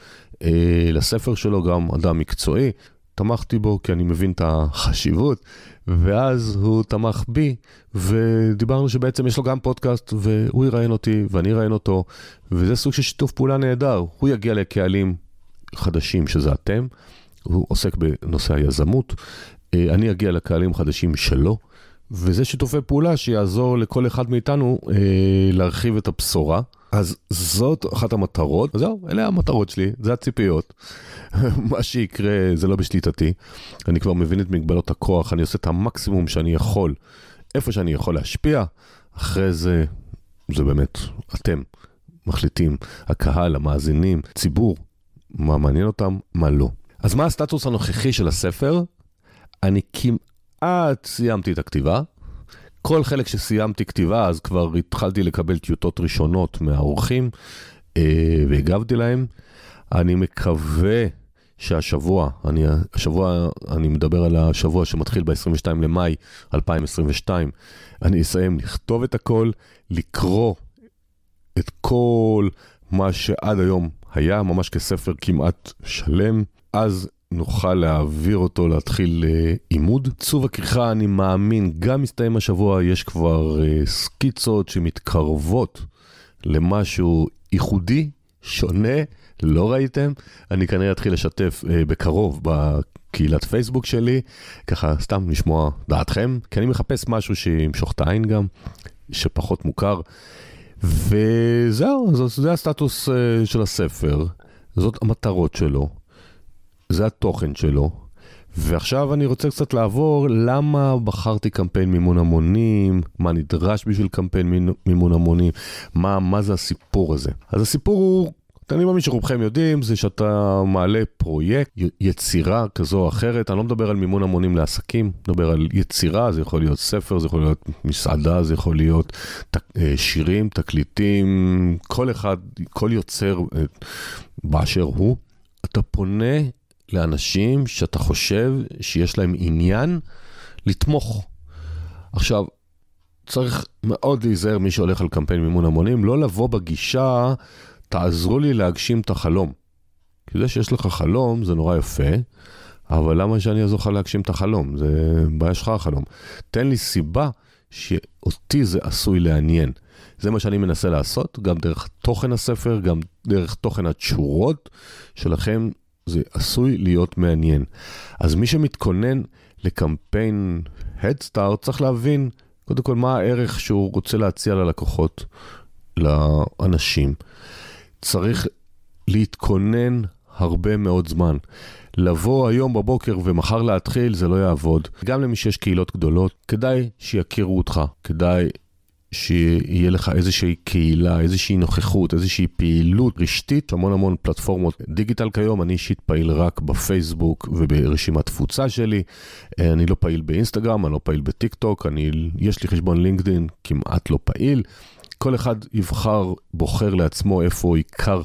אה, 0.43 0.89
לספר 0.93 1.35
שלו, 1.35 1.63
גם 1.63 1.89
אדם 1.95 2.19
מקצועי, 2.19 2.71
תמכתי 3.15 3.59
בו 3.59 3.83
כי 3.83 3.93
אני 3.93 4.03
מבין 4.03 4.33
את 4.33 4.41
החשיבות, 4.45 5.45
ואז 5.87 6.59
הוא 6.63 6.83
תמך 6.83 7.25
בי, 7.29 7.57
ודיברנו 7.95 8.89
שבעצם 8.89 9.27
יש 9.27 9.37
לו 9.37 9.43
גם 9.43 9.61
פודקאסט, 9.61 10.13
והוא 10.17 10.65
יראיין 10.65 10.91
אותי 10.91 11.25
ואני 11.31 11.53
אראיין 11.53 11.73
אותו, 11.73 12.05
וזה 12.53 12.77
סוג 12.77 12.93
של 12.93 13.03
שיתוף 13.03 13.33
פעולה 13.33 13.57
נהדר. 13.57 14.05
הוא 14.19 14.29
יגיע 14.29 14.55
לקהלים 14.55 15.15
חדשים, 15.75 16.27
שזה 16.27 16.53
אתם, 16.53 16.87
הוא 17.43 17.67
עוסק 17.69 17.97
בנושא 17.97 18.55
היזמות, 18.55 19.15
אה, 19.75 19.95
אני 19.95 20.11
אגיע 20.11 20.33
לקהלים 20.33 20.75
חדשים 20.75 21.17
שלו. 21.17 21.59
וזה 22.11 22.45
שיתופי 22.45 22.77
פעולה 22.87 23.17
שיעזור 23.17 23.79
לכל 23.79 24.07
אחד 24.07 24.31
מאיתנו 24.31 24.79
אה, 24.89 24.95
להרחיב 25.53 25.97
את 25.97 26.09
הבשורה. 26.09 26.63
אז 26.93 27.17
זאת 27.31 27.87
אחת 27.93 28.13
המטרות, 28.13 28.71
זהו, 28.75 29.09
אלה 29.11 29.27
המטרות 29.27 29.69
שלי, 29.69 29.93
זה 30.01 30.13
הציפיות. 30.13 30.75
מה 31.71 31.83
שיקרה 31.83 32.31
זה 32.55 32.69
לא 32.69 32.77
בשליטתי. 32.77 33.33
אני 33.89 34.01
כבר 34.01 34.13
מבין 34.13 34.41
את 34.41 34.51
מגבלות 34.51 34.91
הכוח, 34.91 35.33
אני 35.33 35.43
עושה 35.43 35.57
את 35.57 35.67
המקסימום 35.67 36.29
שאני 36.29 36.55
יכול, 36.55 36.95
איפה 37.55 37.73
שאני 37.73 37.93
יכול 37.93 38.15
להשפיע. 38.15 38.65
אחרי 39.17 39.53
זה, 39.53 39.85
זה 40.55 40.65
באמת, 40.65 40.99
אתם 41.35 41.63
מחליטים, 42.27 42.77
הקהל, 43.07 43.57
המאזינים, 43.57 44.21
ציבור, 44.35 44.77
מה 45.31 45.59
מעניין 45.59 45.87
אותם, 45.87 46.19
מה 46.35 46.51
לא. 46.51 46.69
אז 47.03 47.15
מה 47.15 47.25
הסטטוס 47.25 47.67
הנוכחי 47.67 48.13
של 48.13 48.29
הספר? 48.29 48.83
אני 49.63 49.81
כמעט 49.93 50.32
סיימתי 51.05 51.53
את 51.53 51.59
הכתיבה. 51.59 52.03
כל 52.83 53.05
חלק 53.05 53.27
שסיימתי 53.27 53.85
כתיבה, 53.85 54.29
אז 54.29 54.41
כבר 54.41 54.75
התחלתי 54.75 55.23
לקבל 55.23 55.59
טיוטות 55.59 56.01
ראשונות 56.01 56.61
מהאורחים, 56.61 57.31
אה, 57.97 58.45
והגבתי 58.49 58.97
להם. 58.97 59.27
אני 59.93 60.15
מקווה 60.15 61.07
שהשבוע, 61.59 62.31
אני, 62.45 62.65
השבוע, 62.95 63.49
אני 63.71 63.89
מדבר 63.89 64.25
על 64.25 64.37
השבוע 64.37 64.85
שמתחיל 64.85 65.23
ב-22 65.23 65.69
למאי 65.83 66.15
2022, 66.55 67.51
אני 68.03 68.21
אסיים 68.21 68.59
לכתוב 68.59 69.03
את 69.03 69.15
הכל, 69.15 69.51
לקרוא 69.91 70.55
את 71.59 71.71
כל 71.81 72.49
מה 72.91 73.13
שעד 73.13 73.61
היום 73.61 73.89
היה, 74.15 74.43
ממש 74.43 74.69
כספר 74.69 75.13
כמעט 75.21 75.73
שלם. 75.85 76.43
אז 76.73 77.09
נוכל 77.33 77.75
להעביר 77.75 78.37
אותו, 78.37 78.69
להתחיל 78.69 79.25
אה, 79.29 79.55
עימוד. 79.69 80.09
צוב 80.19 80.45
הכריכה, 80.45 80.93
אני 80.93 81.07
מאמין, 81.07 81.73
גם 81.79 82.03
מסתיים 82.03 82.37
השבוע, 82.37 82.85
יש 82.85 83.03
כבר 83.03 83.65
אה, 83.65 83.87
סקיצות 83.87 84.69
שמתקרבות 84.69 85.83
למשהו 86.45 87.29
ייחודי, 87.53 88.11
שונה, 88.43 88.99
לא 89.43 89.73
ראיתם? 89.73 90.13
אני 90.51 90.67
כנראה 90.67 90.93
אתחיל 90.93 91.13
לשתף 91.13 91.65
אה, 91.71 91.85
בקרוב 91.85 92.41
בקהילת 92.43 93.45
פייסבוק 93.45 93.87
שלי, 93.87 94.21
ככה 94.67 94.95
סתם 95.01 95.31
לשמוע 95.31 95.71
דעתכם, 95.89 96.39
כי 96.51 96.59
אני 96.59 96.67
מחפש 96.67 97.05
משהו 97.09 97.37
שימשוך 97.37 97.93
את 97.93 98.01
העין 98.01 98.25
גם, 98.25 98.47
שפחות 99.13 99.65
מוכר. 99.65 100.01
וזהו, 100.83 102.29
זה 102.29 102.53
הסטטוס 102.53 103.09
אה, 103.09 103.47
של 103.47 103.63
הספר, 103.63 104.27
זאת 104.77 104.99
המטרות 105.03 105.55
שלו. 105.55 106.02
זה 106.93 107.07
התוכן 107.07 107.55
שלו. 107.55 107.91
ועכשיו 108.57 109.15
אני 109.15 109.27
רוצה 109.27 109.51
קצת 109.51 109.75
לעבור 109.75 110.27
למה 110.31 110.97
בחרתי 111.05 111.51
קמפיין 111.51 111.91
מימון 111.91 112.19
המונים, 112.19 113.01
מה 113.19 113.33
נדרש 113.33 113.85
בשביל 113.87 114.09
קמפיין 114.09 114.69
מימון 114.87 115.13
המונים, 115.13 115.53
מה, 115.95 116.21
מה 116.21 116.43
זה 116.43 116.53
הסיפור 116.53 117.15
הזה. 117.15 117.31
אז 117.53 117.63
הסיפור 117.63 117.97
הוא, 117.97 118.33
אני 118.73 118.85
מאמין 118.85 119.01
שרובכם 119.01 119.43
יודעים, 119.43 119.83
זה 119.83 119.97
שאתה 119.97 120.63
מעלה 120.67 121.03
פרויקט, 121.17 121.71
יצירה 122.01 122.67
כזו 122.75 122.99
או 123.01 123.09
אחרת, 123.09 123.51
אני 123.51 123.59
לא 123.59 123.65
מדבר 123.65 123.91
על 123.91 123.97
מימון 123.97 124.23
המונים 124.23 124.57
לעסקים, 124.57 125.13
מדבר 125.29 125.51
על 125.51 125.69
יצירה, 125.73 126.33
זה 126.33 126.41
יכול 126.41 126.61
להיות 126.61 126.79
ספר, 126.79 127.19
זה 127.19 127.27
יכול 127.27 127.41
להיות 127.41 127.65
מסעדה, 127.85 128.43
זה 128.43 128.55
יכול 128.55 128.77
להיות 128.77 129.13
אה, 129.77 129.93
שירים, 129.97 130.49
תקליטים, 130.49 131.79
כל 131.89 132.11
אחד, 132.11 132.37
כל 132.71 132.91
יוצר 132.93 133.39
אה, 133.57 133.63
באשר 134.45 134.83
הוא. 134.83 135.17
אתה 135.65 135.83
פונה 135.83 136.37
לאנשים 136.93 137.67
שאתה 137.67 137.99
חושב 137.99 138.53
שיש 138.81 139.19
להם 139.19 139.35
עניין 139.39 140.01
לתמוך. 140.67 141.27
עכשיו, 142.13 142.45
צריך 143.27 143.65
מאוד 143.83 144.25
להיזהר 144.25 144.59
מי 144.59 144.71
שהולך 144.71 145.01
על 145.01 145.09
קמפיין 145.09 145.41
מימון 145.41 145.65
המונים, 145.65 146.05
לא 146.05 146.21
לבוא 146.21 146.49
בגישה, 146.49 147.35
תעזרו 147.89 148.39
לי 148.39 148.55
להגשים 148.55 149.01
את 149.01 149.11
החלום. 149.11 149.53
כי 150.27 150.39
זה 150.39 150.49
שיש 150.49 150.73
לך 150.73 150.87
חלום 150.87 151.45
זה 151.45 151.55
נורא 151.55 151.77
יפה, 151.77 152.11
אבל 152.91 153.23
למה 153.23 153.41
שאני 153.41 153.63
אעזור 153.63 153.79
לך 153.79 153.87
להגשים 153.87 154.21
את 154.21 154.29
החלום? 154.29 154.77
זה 154.77 155.25
בעיה 155.39 155.55
שלך 155.55 155.69
החלום. 155.69 156.05
תן 156.51 156.67
לי 156.67 156.77
סיבה 156.77 157.31
שאותי 157.71 158.65
זה 158.65 158.79
עשוי 158.83 159.21
לעניין. 159.21 159.73
זה 160.19 160.31
מה 160.31 160.41
שאני 160.41 160.59
מנסה 160.59 160.89
לעשות, 160.89 161.39
גם 161.43 161.59
דרך 161.59 161.89
תוכן 162.03 162.33
הספר, 162.33 162.81
גם 162.81 163.01
דרך 163.27 163.55
תוכן 163.55 163.87
התשורות 163.87 164.71
שלכם 165.15 165.71
זה 166.07 166.23
עשוי 166.33 166.79
להיות 166.79 167.19
מעניין. 167.19 167.65
אז 168.21 168.35
מי 168.35 168.47
שמתכונן 168.47 169.23
לקמפיין 169.65 170.63
Head 171.01 171.31
Start 171.31 171.57
צריך 171.63 171.81
להבין 171.81 172.31
קודם 172.65 172.83
כל 172.83 172.95
מה 172.95 173.17
הערך 173.17 173.61
שהוא 173.61 173.93
רוצה 173.95 174.17
להציע 174.17 174.55
ללקוחות, 174.55 175.25
לאנשים. 175.97 177.15
צריך 178.03 178.47
להתכונן 179.09 180.03
הרבה 180.37 180.77
מאוד 180.77 181.09
זמן. 181.09 181.37
לבוא 181.97 182.49
היום 182.49 182.73
בבוקר 182.73 183.19
ומחר 183.25 183.63
להתחיל 183.63 184.15
זה 184.15 184.29
לא 184.29 184.37
יעבוד. 184.37 184.89
גם 185.05 185.23
למי 185.23 185.37
שיש 185.37 185.57
קהילות 185.57 185.97
גדולות, 185.97 186.33
כדאי 186.49 186.91
שיכירו 186.99 187.59
אותך, 187.59 187.81
כדאי 188.05 188.49
שיהיה 189.13 189.91
לך 189.91 190.13
איזושהי 190.15 190.55
קהילה, 190.65 191.21
איזושהי 191.21 191.57
נוכחות, 191.57 192.15
איזושהי 192.15 192.47
פעילות 192.47 193.15
רשתית, 193.19 193.73
המון 193.73 193.93
המון 193.93 194.17
פלטפורמות 194.23 194.83
דיגיטל 194.89 195.31
כיום, 195.31 195.63
אני 195.63 195.73
אישית 195.73 196.01
פעיל 196.01 196.31
רק 196.31 196.61
בפייסבוק 196.61 197.49
וברשימת 197.53 198.27
תפוצה 198.27 198.69
שלי, 198.69 199.03
אה, 199.61 199.73
אני 199.73 199.87
לא 199.87 199.97
פעיל 200.01 200.21
באינסטגרם, 200.21 200.87
אני 200.87 200.93
לא 200.93 201.01
פעיל 201.03 201.21
בטיק 201.21 201.55
טוק, 201.55 201.87
אני, 201.87 202.11
יש 202.39 202.63
לי 202.63 202.69
חשבון 202.69 203.03
לינקדאין 203.03 203.47
כמעט 203.65 204.11
לא 204.11 204.19
פעיל. 204.25 204.63
כל 205.19 205.35
אחד 205.35 205.57
יבחר, 205.73 206.33
בוחר 206.55 206.95
לעצמו 206.95 207.43
איפה 207.43 207.77
עיקר 207.77 208.23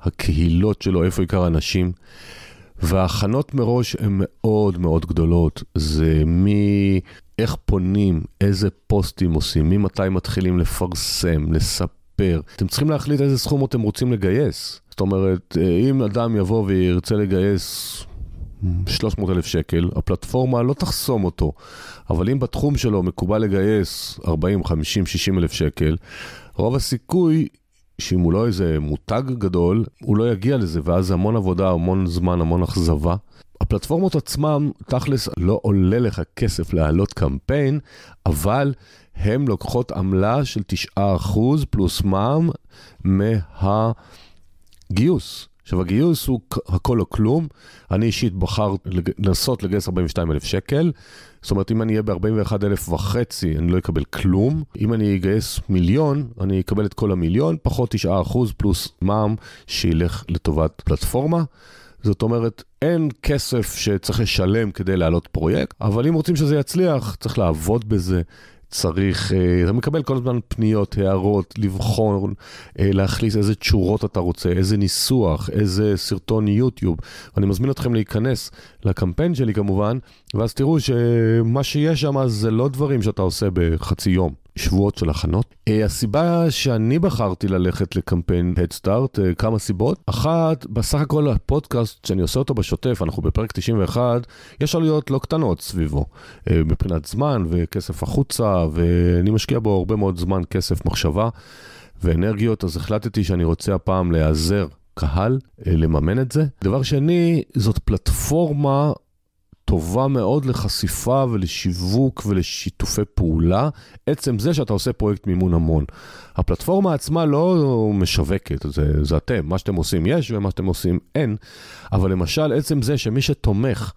הקהילות 0.00 0.82
שלו, 0.82 1.04
איפה 1.04 1.22
עיקר 1.22 1.44
האנשים. 1.44 1.92
וההכנות 2.82 3.54
מראש 3.54 3.96
הן 4.00 4.20
מאוד 4.20 4.78
מאוד 4.78 5.06
גדולות. 5.06 5.62
זה 5.74 6.22
מאיך 7.38 7.56
פונים, 7.64 8.22
איזה 8.40 8.68
פוסטים 8.86 9.34
עושים, 9.34 9.70
ממתי 9.70 10.08
מתחילים 10.10 10.58
לפרסם, 10.58 11.52
לספר. 11.52 12.40
אתם 12.56 12.66
צריכים 12.66 12.90
להחליט 12.90 13.20
איזה 13.20 13.38
סכום 13.38 13.64
אתם 13.64 13.80
רוצים 13.80 14.12
לגייס. 14.12 14.80
זאת 14.90 15.00
אומרת, 15.00 15.56
אם 15.90 16.02
אדם 16.02 16.36
יבוא 16.36 16.64
וירצה 16.66 17.14
לגייס 17.14 17.96
300 18.86 19.30
אלף 19.30 19.46
שקל, 19.46 19.90
הפלטפורמה 19.96 20.62
לא 20.62 20.74
תחסום 20.74 21.24
אותו. 21.24 21.52
אבל 22.10 22.30
אם 22.30 22.38
בתחום 22.38 22.76
שלו 22.76 23.02
מקובל 23.02 23.42
לגייס 23.42 24.20
40, 24.26 24.64
50, 24.64 25.06
60 25.06 25.38
אלף 25.38 25.52
שקל, 25.52 25.96
רוב 26.56 26.74
הסיכוי 26.74 27.48
שאם 27.98 28.20
הוא 28.20 28.32
לא 28.32 28.46
איזה 28.46 28.78
מותג 28.80 29.22
גדול, 29.26 29.84
הוא 30.02 30.16
לא 30.16 30.32
יגיע 30.32 30.56
לזה, 30.56 30.80
ואז 30.84 31.10
המון 31.10 31.36
עבודה, 31.36 31.70
המון 31.70 32.06
זמן, 32.06 32.40
המון 32.40 32.62
אכזבה. 32.62 33.16
הפלטפורמות 33.74 34.14
עצמם, 34.14 34.70
תכלס, 34.86 35.28
לא 35.38 35.60
עולה 35.62 35.98
לך 35.98 36.22
כסף 36.36 36.72
להעלות 36.72 37.12
קמפיין, 37.12 37.80
אבל 38.26 38.74
הן 39.16 39.44
לוקחות 39.48 39.92
עמלה 39.92 40.44
של 40.44 40.60
9% 40.98 41.02
פלוס 41.70 42.02
מע"מ 42.02 42.50
מהגיוס. 44.90 45.48
עכשיו, 45.62 45.80
הגיוס 45.80 46.26
הוא 46.26 46.40
הכל 46.68 47.00
או 47.00 47.10
כלום. 47.10 47.48
אני 47.90 48.06
אישית 48.06 48.32
בחר 48.32 48.74
לנסות 49.18 49.62
לגייס 49.62 49.88
42 49.88 50.32
אלף 50.32 50.44
שקל. 50.44 50.92
זאת 51.42 51.50
אומרת, 51.50 51.70
אם 51.70 51.82
אני 51.82 51.92
אהיה 51.92 52.02
ב-41 52.02 52.52
אלף 52.62 52.88
וחצי, 52.88 53.58
אני 53.58 53.72
לא 53.72 53.78
אקבל 53.78 54.04
כלום. 54.04 54.62
אם 54.78 54.94
אני 54.94 55.16
אגייס 55.16 55.60
מיליון, 55.68 56.28
אני 56.40 56.60
אקבל 56.60 56.86
את 56.86 56.94
כל 56.94 57.12
המיליון, 57.12 57.56
פחות 57.62 57.94
9% 57.94 58.08
פלוס 58.56 58.88
מע"מ 59.00 59.34
שילך 59.66 60.24
לטובת 60.28 60.82
פלטפורמה. 60.84 61.44
זאת 62.04 62.22
אומרת, 62.22 62.62
אין 62.82 63.08
כסף 63.22 63.74
שצריך 63.76 64.20
לשלם 64.20 64.70
כדי 64.70 64.96
להעלות 64.96 65.26
פרויקט, 65.26 65.74
אבל 65.80 66.06
אם 66.06 66.14
רוצים 66.14 66.36
שזה 66.36 66.56
יצליח, 66.56 67.16
צריך 67.20 67.38
לעבוד 67.38 67.88
בזה, 67.88 68.22
צריך, 68.68 69.32
אתה 69.64 69.72
מקבל 69.72 70.02
כל 70.02 70.16
הזמן 70.16 70.38
פניות, 70.48 70.98
הערות, 70.98 71.54
לבחון, 71.58 72.34
להחליט 72.78 73.36
איזה 73.36 73.54
תשורות 73.54 74.04
אתה 74.04 74.20
רוצה, 74.20 74.48
איזה 74.48 74.76
ניסוח, 74.76 75.50
איזה 75.50 75.92
סרטון 75.96 76.48
יוטיוב. 76.48 76.96
אני 77.36 77.46
מזמין 77.46 77.70
אתכם 77.70 77.94
להיכנס 77.94 78.50
לקמפיין 78.84 79.34
שלי 79.34 79.54
כמובן, 79.54 79.98
ואז 80.34 80.54
תראו 80.54 80.80
שמה 80.80 81.62
שיש 81.62 82.00
שם 82.00 82.26
זה 82.26 82.50
לא 82.50 82.68
דברים 82.68 83.02
שאתה 83.02 83.22
עושה 83.22 83.46
בחצי 83.52 84.10
יום. 84.10 84.43
שבועות 84.56 84.98
של 84.98 85.10
הכנות. 85.10 85.54
Uh, 85.68 85.72
הסיבה 85.84 86.50
שאני 86.50 86.98
בחרתי 86.98 87.48
ללכת 87.48 87.96
לקמפיין 87.96 88.54
Head 88.56 88.74
Start, 88.80 89.18
uh, 89.18 89.34
כמה 89.38 89.58
סיבות. 89.58 90.00
אחת, 90.06 90.66
בסך 90.66 91.00
הכל 91.00 91.28
הפודקאסט 91.28 92.04
שאני 92.04 92.22
עושה 92.22 92.38
אותו 92.38 92.54
בשוטף, 92.54 93.02
אנחנו 93.02 93.22
בפרק 93.22 93.52
91, 93.52 94.26
יש 94.60 94.74
עלויות 94.74 95.10
לא 95.10 95.18
קטנות 95.18 95.60
סביבו, 95.60 96.04
uh, 96.38 96.52
מבחינת 96.64 97.04
זמן 97.04 97.44
וכסף 97.48 98.02
החוצה, 98.02 98.66
ואני 98.72 99.30
משקיע 99.30 99.58
בו 99.58 99.76
הרבה 99.76 99.96
מאוד 99.96 100.18
זמן, 100.18 100.42
כסף, 100.50 100.86
מחשבה 100.86 101.28
ואנרגיות, 102.02 102.64
אז 102.64 102.76
החלטתי 102.76 103.24
שאני 103.24 103.44
רוצה 103.44 103.74
הפעם 103.74 104.12
להיעזר 104.12 104.66
קהל, 104.94 105.38
לממן 105.66 106.18
את 106.18 106.32
זה. 106.32 106.44
דבר 106.64 106.82
שני, 106.82 107.42
זאת 107.54 107.78
פלטפורמה 107.78 108.92
טובה 109.64 110.08
מאוד 110.08 110.44
לחשיפה 110.44 111.24
ולשיווק 111.30 112.22
ולשיתופי 112.26 113.02
פעולה, 113.14 113.68
עצם 114.06 114.38
זה 114.38 114.54
שאתה 114.54 114.72
עושה 114.72 114.92
פרויקט 114.92 115.26
מימון 115.26 115.54
המון. 115.54 115.84
הפלטפורמה 116.36 116.94
עצמה 116.94 117.24
לא 117.24 117.90
משווקת, 117.94 118.66
זה, 118.72 119.04
זה 119.04 119.16
אתם, 119.16 119.46
מה 119.46 119.58
שאתם 119.58 119.74
עושים 119.74 120.06
יש 120.06 120.30
ומה 120.30 120.50
שאתם 120.50 120.64
עושים 120.64 120.98
אין, 121.14 121.36
אבל 121.92 122.10
למשל 122.10 122.52
עצם 122.52 122.82
זה 122.82 122.98
שמי 122.98 123.22
שתומך 123.22 123.92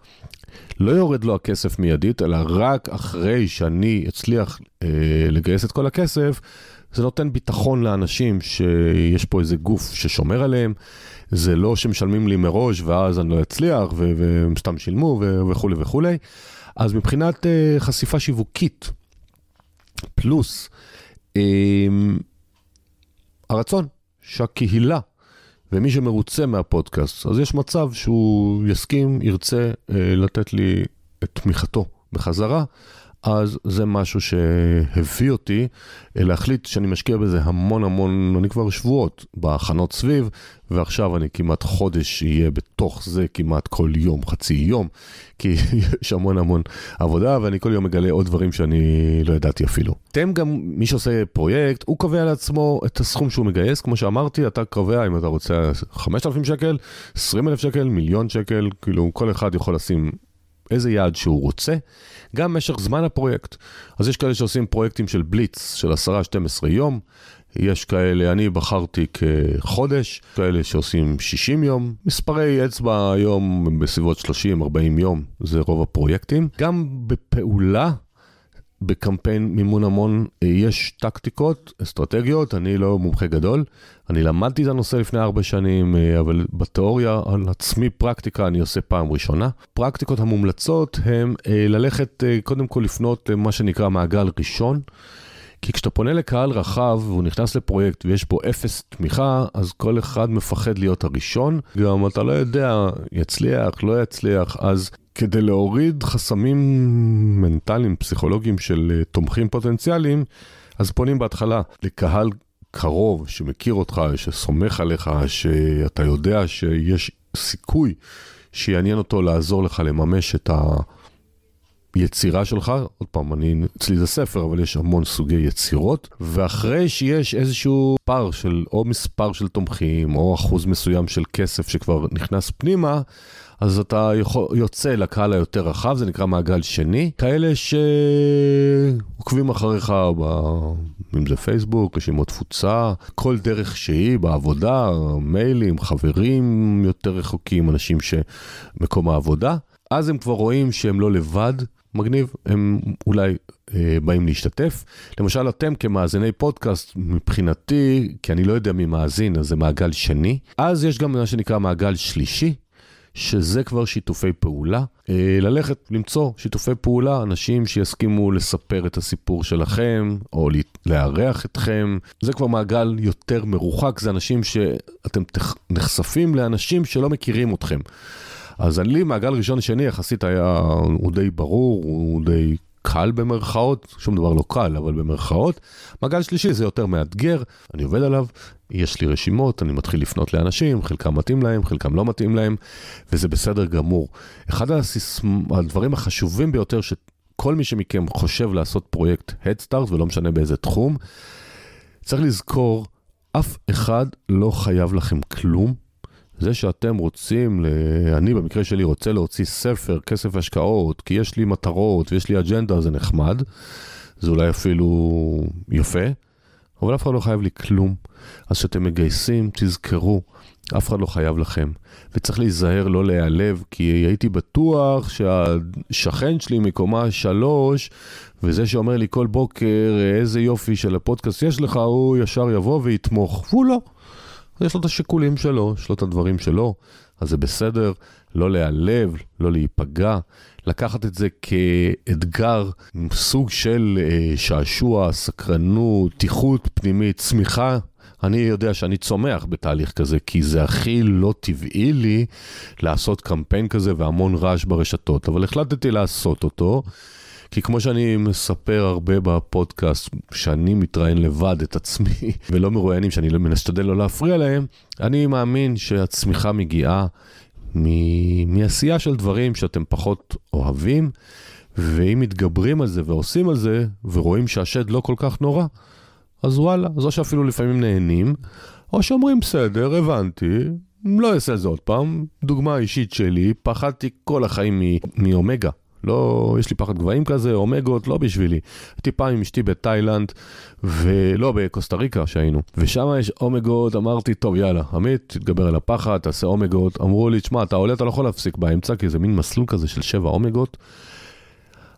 לא 0.80 0.92
יורד 0.92 1.24
לו 1.24 1.36
הכסף 1.36 1.80
מיידית, 1.80 2.22
אלא 2.22 2.38
רק 2.50 2.90
אחרי 2.90 3.48
שאני 3.48 4.06
אצליח 4.08 4.60
אה, 4.84 4.88
לגייס 5.30 5.66
את 5.66 5.72
כל 5.72 5.86
הכסף, 5.86 6.42
זה 6.94 7.04
נותן 7.04 7.34
ביטחון 7.34 7.84
לאנשים 7.84 8.42
שיש 8.42 9.26
פה 9.26 9.40
איזה 9.40 9.56
גוף 9.56 9.94
ששומר 9.94 10.44
עליהם. 10.44 10.74
זה 11.32 11.56
לא 11.56 11.76
שמשלמים 11.76 12.28
לי 12.28 12.36
מראש 12.36 12.82
ואז 12.82 13.20
אני 13.20 13.30
לא 13.30 13.42
אצליח 13.42 13.94
והם 13.96 14.54
סתם 14.58 14.78
שילמו 14.78 15.22
וכולי 15.52 15.76
וכולי. 15.80 16.18
אז 16.76 16.94
מבחינת 16.94 17.36
uh, 17.46 17.80
חשיפה 17.80 18.20
שיווקית, 18.20 18.92
פלוס 20.16 20.70
um, 21.38 21.42
הרצון 23.50 23.88
שהקהילה 24.22 25.00
ומי 25.72 25.92
שמרוצה 25.92 26.46
מהפודקאסט, 26.46 27.26
אז 27.26 27.40
יש 27.40 27.54
מצב 27.54 27.94
שהוא 27.94 28.68
יסכים, 28.68 29.22
ירצה 29.22 29.72
uh, 29.72 29.94
לתת 29.96 30.54
לי 30.54 30.84
את 31.24 31.30
תמיכתו 31.34 31.86
בחזרה. 32.14 32.64
אז 33.24 33.60
זה 33.64 33.86
משהו 33.86 34.22
שהביא 34.22 35.32
אותי 35.32 35.68
להחליט 36.16 36.66
שאני 36.66 36.88
משקיע 36.88 37.18
בזה 37.18 37.42
המון 37.42 37.84
המון, 37.84 38.36
אני 38.40 38.50
כבר 38.50 38.70
שבועות 38.70 39.26
בהכנות 39.34 39.94
סביב, 39.94 40.30
ועכשיו 40.72 41.18
אני 41.18 41.28
כמעט 41.34 41.64
חודש 41.64 42.24
אהיה 42.24 42.52
בתוך 42.52 43.04
זה 43.06 43.26
כמעט 43.34 43.68
כל 43.68 43.92
יום, 43.96 44.22
חצי 44.26 44.54
יום, 44.54 44.88
כי 45.40 45.56
יש 46.02 46.14
המון 46.14 46.38
המון 46.38 46.62
עבודה, 47.00 47.38
ואני 47.42 47.60
כל 47.60 47.74
יום 47.74 47.84
מגלה 47.84 48.12
עוד 48.12 48.26
דברים 48.26 48.52
שאני 48.52 49.24
לא 49.24 49.34
ידעתי 49.34 49.66
אפילו. 49.66 49.96
אתם 50.12 50.34
גם, 50.34 50.60
מי 50.64 50.86
שעושה 50.86 51.26
פרויקט, 51.26 51.84
הוא 51.88 51.98
קובע 51.98 52.26
לעצמו 52.26 52.82
את 52.86 53.00
הסכום 53.00 53.30
שהוא 53.30 53.46
מגייס, 53.46 53.82
כמו 53.82 53.96
שאמרתי, 53.96 54.48
אתה 54.48 54.66
קובע 54.66 55.08
אם 55.08 55.18
אתה 55.18 55.28
רוצה 55.28 55.72
5,000 55.92 56.44
שקל, 56.44 56.78
20,000 57.16 57.60
שקל, 57.60 57.84
מיליון 57.84 58.30
שקל, 58.30 58.70
כאילו 58.82 59.12
כל 59.14 59.32
אחד 59.32 59.56
יכול 59.56 59.76
לשים 59.76 60.12
איזה 60.72 60.92
יעד 60.92 61.16
שהוא 61.16 61.42
רוצה, 61.42 61.76
גם 62.36 62.54
משך 62.54 62.80
זמן 62.80 63.04
הפרויקט. 63.04 63.56
אז 64.00 64.08
יש 64.08 64.18
כאלה 64.18 64.34
שעושים 64.34 64.66
פרויקטים 64.66 65.08
של 65.08 65.22
בליץ 65.22 65.76
של 65.76 65.92
10-12 66.64 66.68
יום, 66.68 67.00
יש 67.56 67.86
כאלה, 67.86 68.32
אני 68.32 68.50
בחרתי 68.50 69.06
כחודש, 69.14 70.22
כאלה 70.36 70.64
שעושים 70.64 71.20
60 71.20 71.64
יום, 71.64 71.94
מספרי 72.06 72.66
אצבע 72.66 73.12
היום 73.12 73.80
בסביבות 73.80 74.18
30-40 74.18 74.22
יום, 74.98 75.24
זה 75.40 75.60
רוב 75.60 75.82
הפרויקטים. 75.82 76.50
גם 76.60 76.88
בפעולה 77.08 77.92
בקמפיין 78.82 79.48
מימון 79.48 79.84
המון 79.84 80.26
אה, 80.44 80.48
יש 80.48 80.92
טקטיקות, 80.92 81.74
אסטרטגיות, 81.84 82.54
אני 82.54 82.78
לא 82.78 83.00
מומחה 83.00 83.28
גדול, 83.28 83.64
אני 84.10 84.24
למדתי 84.24 84.64
את 84.64 84.68
הנושא 84.68 84.96
לפני 84.96 85.20
ארבע 85.20 85.44
שנים, 85.44 85.96
אה, 85.96 86.20
אבל 86.20 86.46
בתיאוריה 86.54 87.22
על 87.26 87.50
עצמי 87.50 87.90
פרקטיקה 87.90 88.48
אני 88.48 88.60
עושה 88.60 88.82
פעם 88.82 89.12
ראשונה. 89.12 89.50
פרקטיקות 89.74 90.20
המומלצות 90.20 91.00
הן 91.06 91.34
אה, 91.48 91.68
ללכת 91.68 92.24
קודם 92.44 92.68
כל 92.68 92.82
לפנות 92.84 93.30
למה 93.30 93.52
שנקרא 93.52 93.90
מעגל 93.90 94.30
ראשון. 94.40 94.80
כי 95.62 95.74
כשאתה 95.74 95.90
פונה 95.90 96.14
לקהל 96.14 96.52
רחב 96.52 97.00
והוא 97.04 97.24
נכנס 97.24 97.56
לפרויקט 97.56 98.06
ויש 98.06 98.24
פה 98.24 98.38
אפס 98.50 98.84
תמיכה, 98.90 99.46
אז 99.54 99.72
כל 99.72 100.00
אחד 100.00 100.30
מפחד 100.30 100.78
להיות 100.78 101.04
הראשון. 101.04 101.60
גם 101.78 102.08
אתה 102.08 102.24
לא 102.24 102.32
יודע, 102.32 102.88
יצליח, 103.12 103.84
לא 103.84 104.02
יצליח, 104.02 104.58
אז 104.60 104.92
כדי 105.18 105.42
להוריד 105.42 106.04
חסמים 106.04 106.58
מנטליים, 107.42 107.96
פסיכולוגיים 107.96 108.58
של 108.58 108.92
אה, 108.96 109.04
תומכים 109.04 109.50
פוטנציאליים, 109.50 110.26
אז 110.80 110.92
פונים 110.92 111.20
בהתחלה 111.20 111.62
לקהל 111.84 112.30
קרוב 112.72 113.30
שמכיר 113.30 113.74
אותך, 113.74 114.02
שסומך 114.16 114.80
עליך, 114.80 115.10
שאתה 115.28 116.04
יודע 116.04 116.48
שיש 116.48 117.12
סיכוי 117.38 117.94
שיעניין 118.52 118.98
אותו 118.98 119.22
לעזור 119.22 119.64
לך 119.64 119.82
לממש 119.86 120.36
את 120.36 120.50
היצירה 121.96 122.46
שלך. 122.46 122.72
עוד 122.98 123.10
פעם, 123.12 123.34
אני, 123.34 123.56
אצלי 123.78 123.98
זה 123.98 124.08
ספר, 124.08 124.44
אבל 124.46 124.60
יש 124.60 124.78
המון 124.78 125.06
סוגי 125.06 125.36
יצירות. 125.36 126.10
ואחרי 126.22 126.90
שיש 126.90 127.36
איזשהו 127.36 127.98
פער 128.06 128.32
של, 128.32 128.66
או 128.74 128.86
מספר 128.86 129.34
של 129.34 129.48
תומכים, 129.48 130.16
או 130.16 130.36
אחוז 130.36 130.66
מסוים 130.66 131.08
של 131.08 131.24
כסף 131.34 131.68
שכבר 131.68 132.06
נכנס 132.12 132.52
פנימה, 132.58 133.02
אז 133.60 133.80
אתה 133.80 134.12
יוצא 134.54 134.96
לקהל 134.96 135.34
היותר 135.34 135.68
רחב, 135.68 135.98
זה 135.98 136.06
נקרא 136.06 136.26
מעגל 136.26 136.62
שני. 136.62 137.12
כאלה 137.18 137.52
שעוקבים 139.16 139.50
אחריך, 139.50 139.90
ב... 139.90 140.24
אם 141.18 141.26
זה 141.26 141.36
פייסבוק, 141.36 141.98
רשימות 141.98 142.28
תפוצה, 142.28 142.94
כל 143.16 143.38
דרך 143.38 143.78
שהיא, 143.78 144.20
בעבודה, 144.20 144.92
מיילים, 145.22 145.80
חברים 145.80 146.82
יותר 146.86 147.12
רחוקים, 147.12 147.70
אנשים 147.70 147.98
שמקום 148.00 149.10
העבודה. 149.10 149.58
אז 149.92 150.10
הם 150.10 150.18
כבר 150.18 150.34
רואים 150.34 150.72
שהם 150.72 151.00
לא 151.00 151.12
לבד, 151.12 151.54
מגניב, 151.94 152.34
הם 152.46 152.80
אולי 153.08 153.36
אה, 153.76 153.98
באים 154.04 154.26
להשתתף. 154.26 154.86
למשל, 155.20 155.50
אתם 155.50 155.76
כמאזיני 155.76 156.32
פודקאסט, 156.32 156.92
מבחינתי, 156.96 158.16
כי 158.24 158.32
אני 158.32 158.44
לא 158.44 158.54
יודע 158.54 158.72
מי 158.72 158.86
מאזין, 158.86 159.38
אז 159.38 159.48
זה 159.48 159.56
מעגל 159.56 159.92
שני. 159.92 160.40
אז 160.58 160.84
יש 160.84 160.98
גם 160.98 161.12
מה 161.12 161.26
שנקרא 161.26 161.60
מעגל 161.60 161.96
שלישי, 161.96 162.54
שזה 163.18 163.64
כבר 163.64 163.86
שיתופי 163.86 164.34
פעולה. 164.34 164.84
אה, 165.10 165.38
ללכת, 165.42 165.78
למצוא 165.92 166.32
שיתופי 166.38 166.72
פעולה, 166.82 167.22
אנשים 167.22 167.66
שיסכימו 167.66 168.32
לספר 168.32 168.88
את 168.88 168.98
הסיפור 168.98 169.44
שלכם, 169.44 170.18
או 170.34 170.50
לארח 170.86 171.46
אתכם. 171.46 171.98
זה 172.22 172.34
כבר 172.34 172.48
מעגל 172.48 172.96
יותר 173.00 173.46
מרוחק, 173.46 174.00
זה 174.00 174.10
אנשים 174.10 174.44
שאתם 174.44 175.24
נחשפים 175.70 176.36
לאנשים 176.36 176.86
שלא 176.86 177.10
מכירים 177.10 177.54
אתכם. 177.54 177.80
אז 178.58 178.80
לי 178.80 179.04
מעגל 179.04 179.34
ראשון 179.34 179.62
שני 179.62 179.84
יחסית 179.84 180.24
היה, 180.24 180.58
הוא 181.00 181.12
די 181.12 181.30
ברור, 181.30 181.84
הוא 181.84 182.26
די 182.26 182.58
קל 182.82 183.12
במרכאות, 183.12 183.96
שום 183.98 184.16
דבר 184.16 184.34
לא 184.34 184.44
קל, 184.48 184.78
אבל 184.78 184.94
במרכאות. 184.94 185.60
מעגל 186.02 186.22
שלישי 186.22 186.54
זה 186.54 186.64
יותר 186.64 186.86
מאתגר, 186.86 187.44
אני 187.74 187.84
עובד 187.84 188.04
עליו, 188.04 188.26
יש 188.72 189.02
לי 189.02 189.08
רשימות, 189.08 189.64
אני 189.64 189.74
מתחיל 189.74 190.02
לפנות 190.02 190.34
לאנשים, 190.34 190.84
חלקם 190.84 191.18
מתאים 191.18 191.44
להם, 191.44 191.66
חלקם 191.66 191.96
לא 191.96 192.06
מתאים 192.06 192.36
להם, 192.36 192.56
וזה 193.12 193.28
בסדר 193.28 193.66
גמור. 193.66 194.08
אחד 194.50 194.72
הסיסמ... 194.72 195.54
הדברים 195.54 195.94
החשובים 195.94 196.52
ביותר 196.52 196.82
שכל 196.82 197.56
מי 197.56 197.64
שמכם 197.64 198.06
חושב 198.10 198.54
לעשות 198.54 198.88
פרויקט 198.90 199.32
Head 199.32 199.66
Start, 199.68 199.94
ולא 199.94 200.06
משנה 200.06 200.32
באיזה 200.32 200.58
תחום, 200.58 200.98
צריך 202.06 202.22
לזכור, 202.22 202.86
אף 203.32 203.58
אחד 203.70 204.06
לא 204.30 204.52
חייב 204.52 204.94
לכם 204.94 205.22
כלום. 205.22 205.87
זה 206.40 206.54
שאתם 206.54 206.98
רוצים, 206.98 207.66
אני 208.18 208.34
במקרה 208.34 208.64
שלי 208.64 208.84
רוצה 208.84 209.12
להוציא 209.12 209.46
ספר, 209.46 210.00
כסף 210.06 210.36
השקעות, 210.36 211.02
כי 211.02 211.14
יש 211.14 211.36
לי 211.36 211.46
מטרות 211.46 212.12
ויש 212.12 212.30
לי 212.30 212.40
אג'נדה, 212.40 212.82
זה 212.82 212.92
נחמד, 212.92 213.42
זה 214.20 214.32
אולי 214.32 214.50
אפילו 214.50 215.44
יפה, 215.72 216.06
אבל 216.82 216.96
אף 216.96 217.04
אחד 217.04 217.14
לא 217.14 217.20
חייב 217.20 217.42
לי 217.42 217.50
כלום. 217.52 217.96
אז 218.50 218.58
כשאתם 218.58 218.84
מגייסים, 218.84 219.50
תזכרו, 219.54 220.22
אף 220.78 220.90
אחד 220.90 221.00
לא 221.00 221.06
חייב 221.06 221.38
לכם. 221.38 221.72
וצריך 222.16 222.40
להיזהר 222.40 222.88
לא 222.88 223.06
להיעלב, 223.06 223.64
כי 223.72 223.84
הייתי 223.84 224.30
בטוח 224.30 225.10
שהשכן 225.10 226.40
שלי 226.40 226.60
מקומה 226.60 227.12
שלוש, 227.12 227.90
וזה 228.44 228.66
שאומר 228.66 228.98
לי 228.98 229.08
כל 229.10 229.28
בוקר 229.28 229.92
איזה 230.20 230.42
יופי 230.42 230.76
של 230.76 230.96
הפודקאסט 230.96 231.44
יש 231.44 231.62
לך, 231.62 231.76
הוא 231.76 232.18
ישר 232.18 232.52
יבוא 232.52 232.80
ויתמוך, 232.84 233.46
והוא 233.50 233.66
לא. 233.66 233.82
יש 234.62 234.74
לו 234.74 234.80
את 234.80 234.86
השיקולים 234.86 235.38
שלו, 235.38 235.74
יש 235.78 235.90
לו 235.90 235.96
את 235.96 236.02
הדברים 236.02 236.40
שלו. 236.40 236.76
אז 237.22 237.30
זה 237.30 237.38
בסדר, 237.38 237.92
לא 238.36 238.52
להיעלב, 238.52 239.16
לא 239.40 239.52
להיפגע, 239.52 240.20
לקחת 240.68 241.06
את 241.06 241.16
זה 241.16 241.28
כאתגר, 241.42 242.70
סוג 243.12 243.50
של 243.50 244.00
אה, 244.02 244.38
שעשוע, 244.38 245.14
סקרנות, 245.14 246.14
פתיחות 246.14 246.70
פנימית, 246.74 247.18
צמיחה. 247.18 247.78
אני 248.24 248.38
יודע 248.38 248.74
שאני 248.74 248.98
צומח 248.98 249.46
בתהליך 249.50 249.92
כזה, 249.92 250.18
כי 250.20 250.44
זה 250.44 250.64
הכי 250.64 251.04
לא 251.04 251.34
טבעי 251.40 251.94
לי 251.94 252.26
לעשות 252.82 253.22
קמפיין 253.22 253.68
כזה 253.68 253.94
והמון 253.98 254.36
רעש 254.36 254.66
ברשתות, 254.66 255.30
אבל 255.30 255.44
החלטתי 255.44 255.92
לעשות 255.92 256.44
אותו. 256.44 256.84
כי 257.52 257.62
כמו 257.62 257.80
שאני 257.80 258.18
מספר 258.18 258.84
הרבה 258.86 259.20
בפודקאסט, 259.20 260.10
שאני 260.34 260.74
מתראיין 260.74 261.18
לבד 261.18 261.62
את 261.64 261.76
עצמי, 261.76 262.32
ולא 262.52 262.72
מרואיינים 262.72 263.12
שאני 263.12 263.30
לא 263.30 263.40
משתדל 263.40 263.86
לא 263.86 263.98
להפריע 263.98 264.38
להם, 264.38 264.66
אני 265.00 265.28
מאמין 265.28 265.78
שהצמיחה 265.78 266.52
מגיעה 266.52 267.08
מ- 267.76 268.60
מעשייה 268.60 269.00
של 269.00 269.16
דברים 269.16 269.56
שאתם 269.56 269.84
פחות 269.90 270.36
אוהבים, 270.54 271.12
ואם 271.78 272.20
מתגברים 272.20 272.82
על 272.82 272.88
זה 272.88 273.02
ועושים 273.06 273.50
על 273.50 273.56
זה, 273.56 273.88
ורואים 274.04 274.48
שהשד 274.48 274.90
לא 274.90 275.02
כל 275.02 275.14
כך 275.18 275.42
נורא, 275.42 275.66
אז 276.44 276.60
וואלה, 276.60 276.90
אז 276.98 277.06
או 277.06 277.12
שאפילו 277.12 277.44
לפעמים 277.44 277.82
נהנים, 277.82 278.36
או 278.94 279.04
שאומרים 279.04 279.40
בסדר, 279.40 279.96
הבנתי, 279.96 280.60
לא 281.06 281.34
אעשה 281.34 281.54
את 281.54 281.60
זה 281.60 281.68
עוד 281.68 281.80
פעם. 281.80 282.26
דוגמה 282.44 282.78
אישית 282.78 283.14
שלי, 283.14 283.54
פחדתי 283.64 284.10
כל 284.24 284.44
החיים 284.44 284.82
מאומגה. 285.16 285.70
לא, 286.04 286.56
יש 286.60 286.70
לי 286.70 286.76
פחד 286.76 286.98
גבהים 286.98 287.26
כזה, 287.26 287.54
אומגות, 287.54 288.08
לא 288.08 288.18
בשבילי. 288.18 288.60
הייתי 288.98 289.12
פעם 289.12 289.34
עם 289.34 289.42
אשתי 289.42 289.64
בתאילנד, 289.64 290.32
ולא, 290.84 291.52
בקוסטה 291.52 291.96
ריקה 291.96 292.28
שהיינו. 292.28 292.62
ושם 292.78 293.08
יש 293.20 293.32
אומגות, 293.42 293.96
אמרתי, 293.96 294.34
טוב, 294.34 294.56
יאללה, 294.56 294.84
עמית, 294.94 295.24
תתגבר 295.28 295.68
על 295.68 295.76
הפחד, 295.76 296.18
תעשה 296.18 296.48
אומגות. 296.48 297.02
אמרו 297.02 297.30
לי, 297.30 297.42
תשמע, 297.42 297.64
אתה 297.64 297.76
עולה, 297.76 297.94
אתה 297.94 298.04
לא 298.04 298.10
יכול 298.10 298.26
להפסיק 298.26 298.58
באמצע, 298.58 298.96
כי 298.96 299.10
זה 299.10 299.20
מין 299.20 299.36
מסלול 299.36 299.66
כזה 299.68 299.88
של 299.88 300.02
שבע 300.02 300.30
אומגות. 300.30 300.78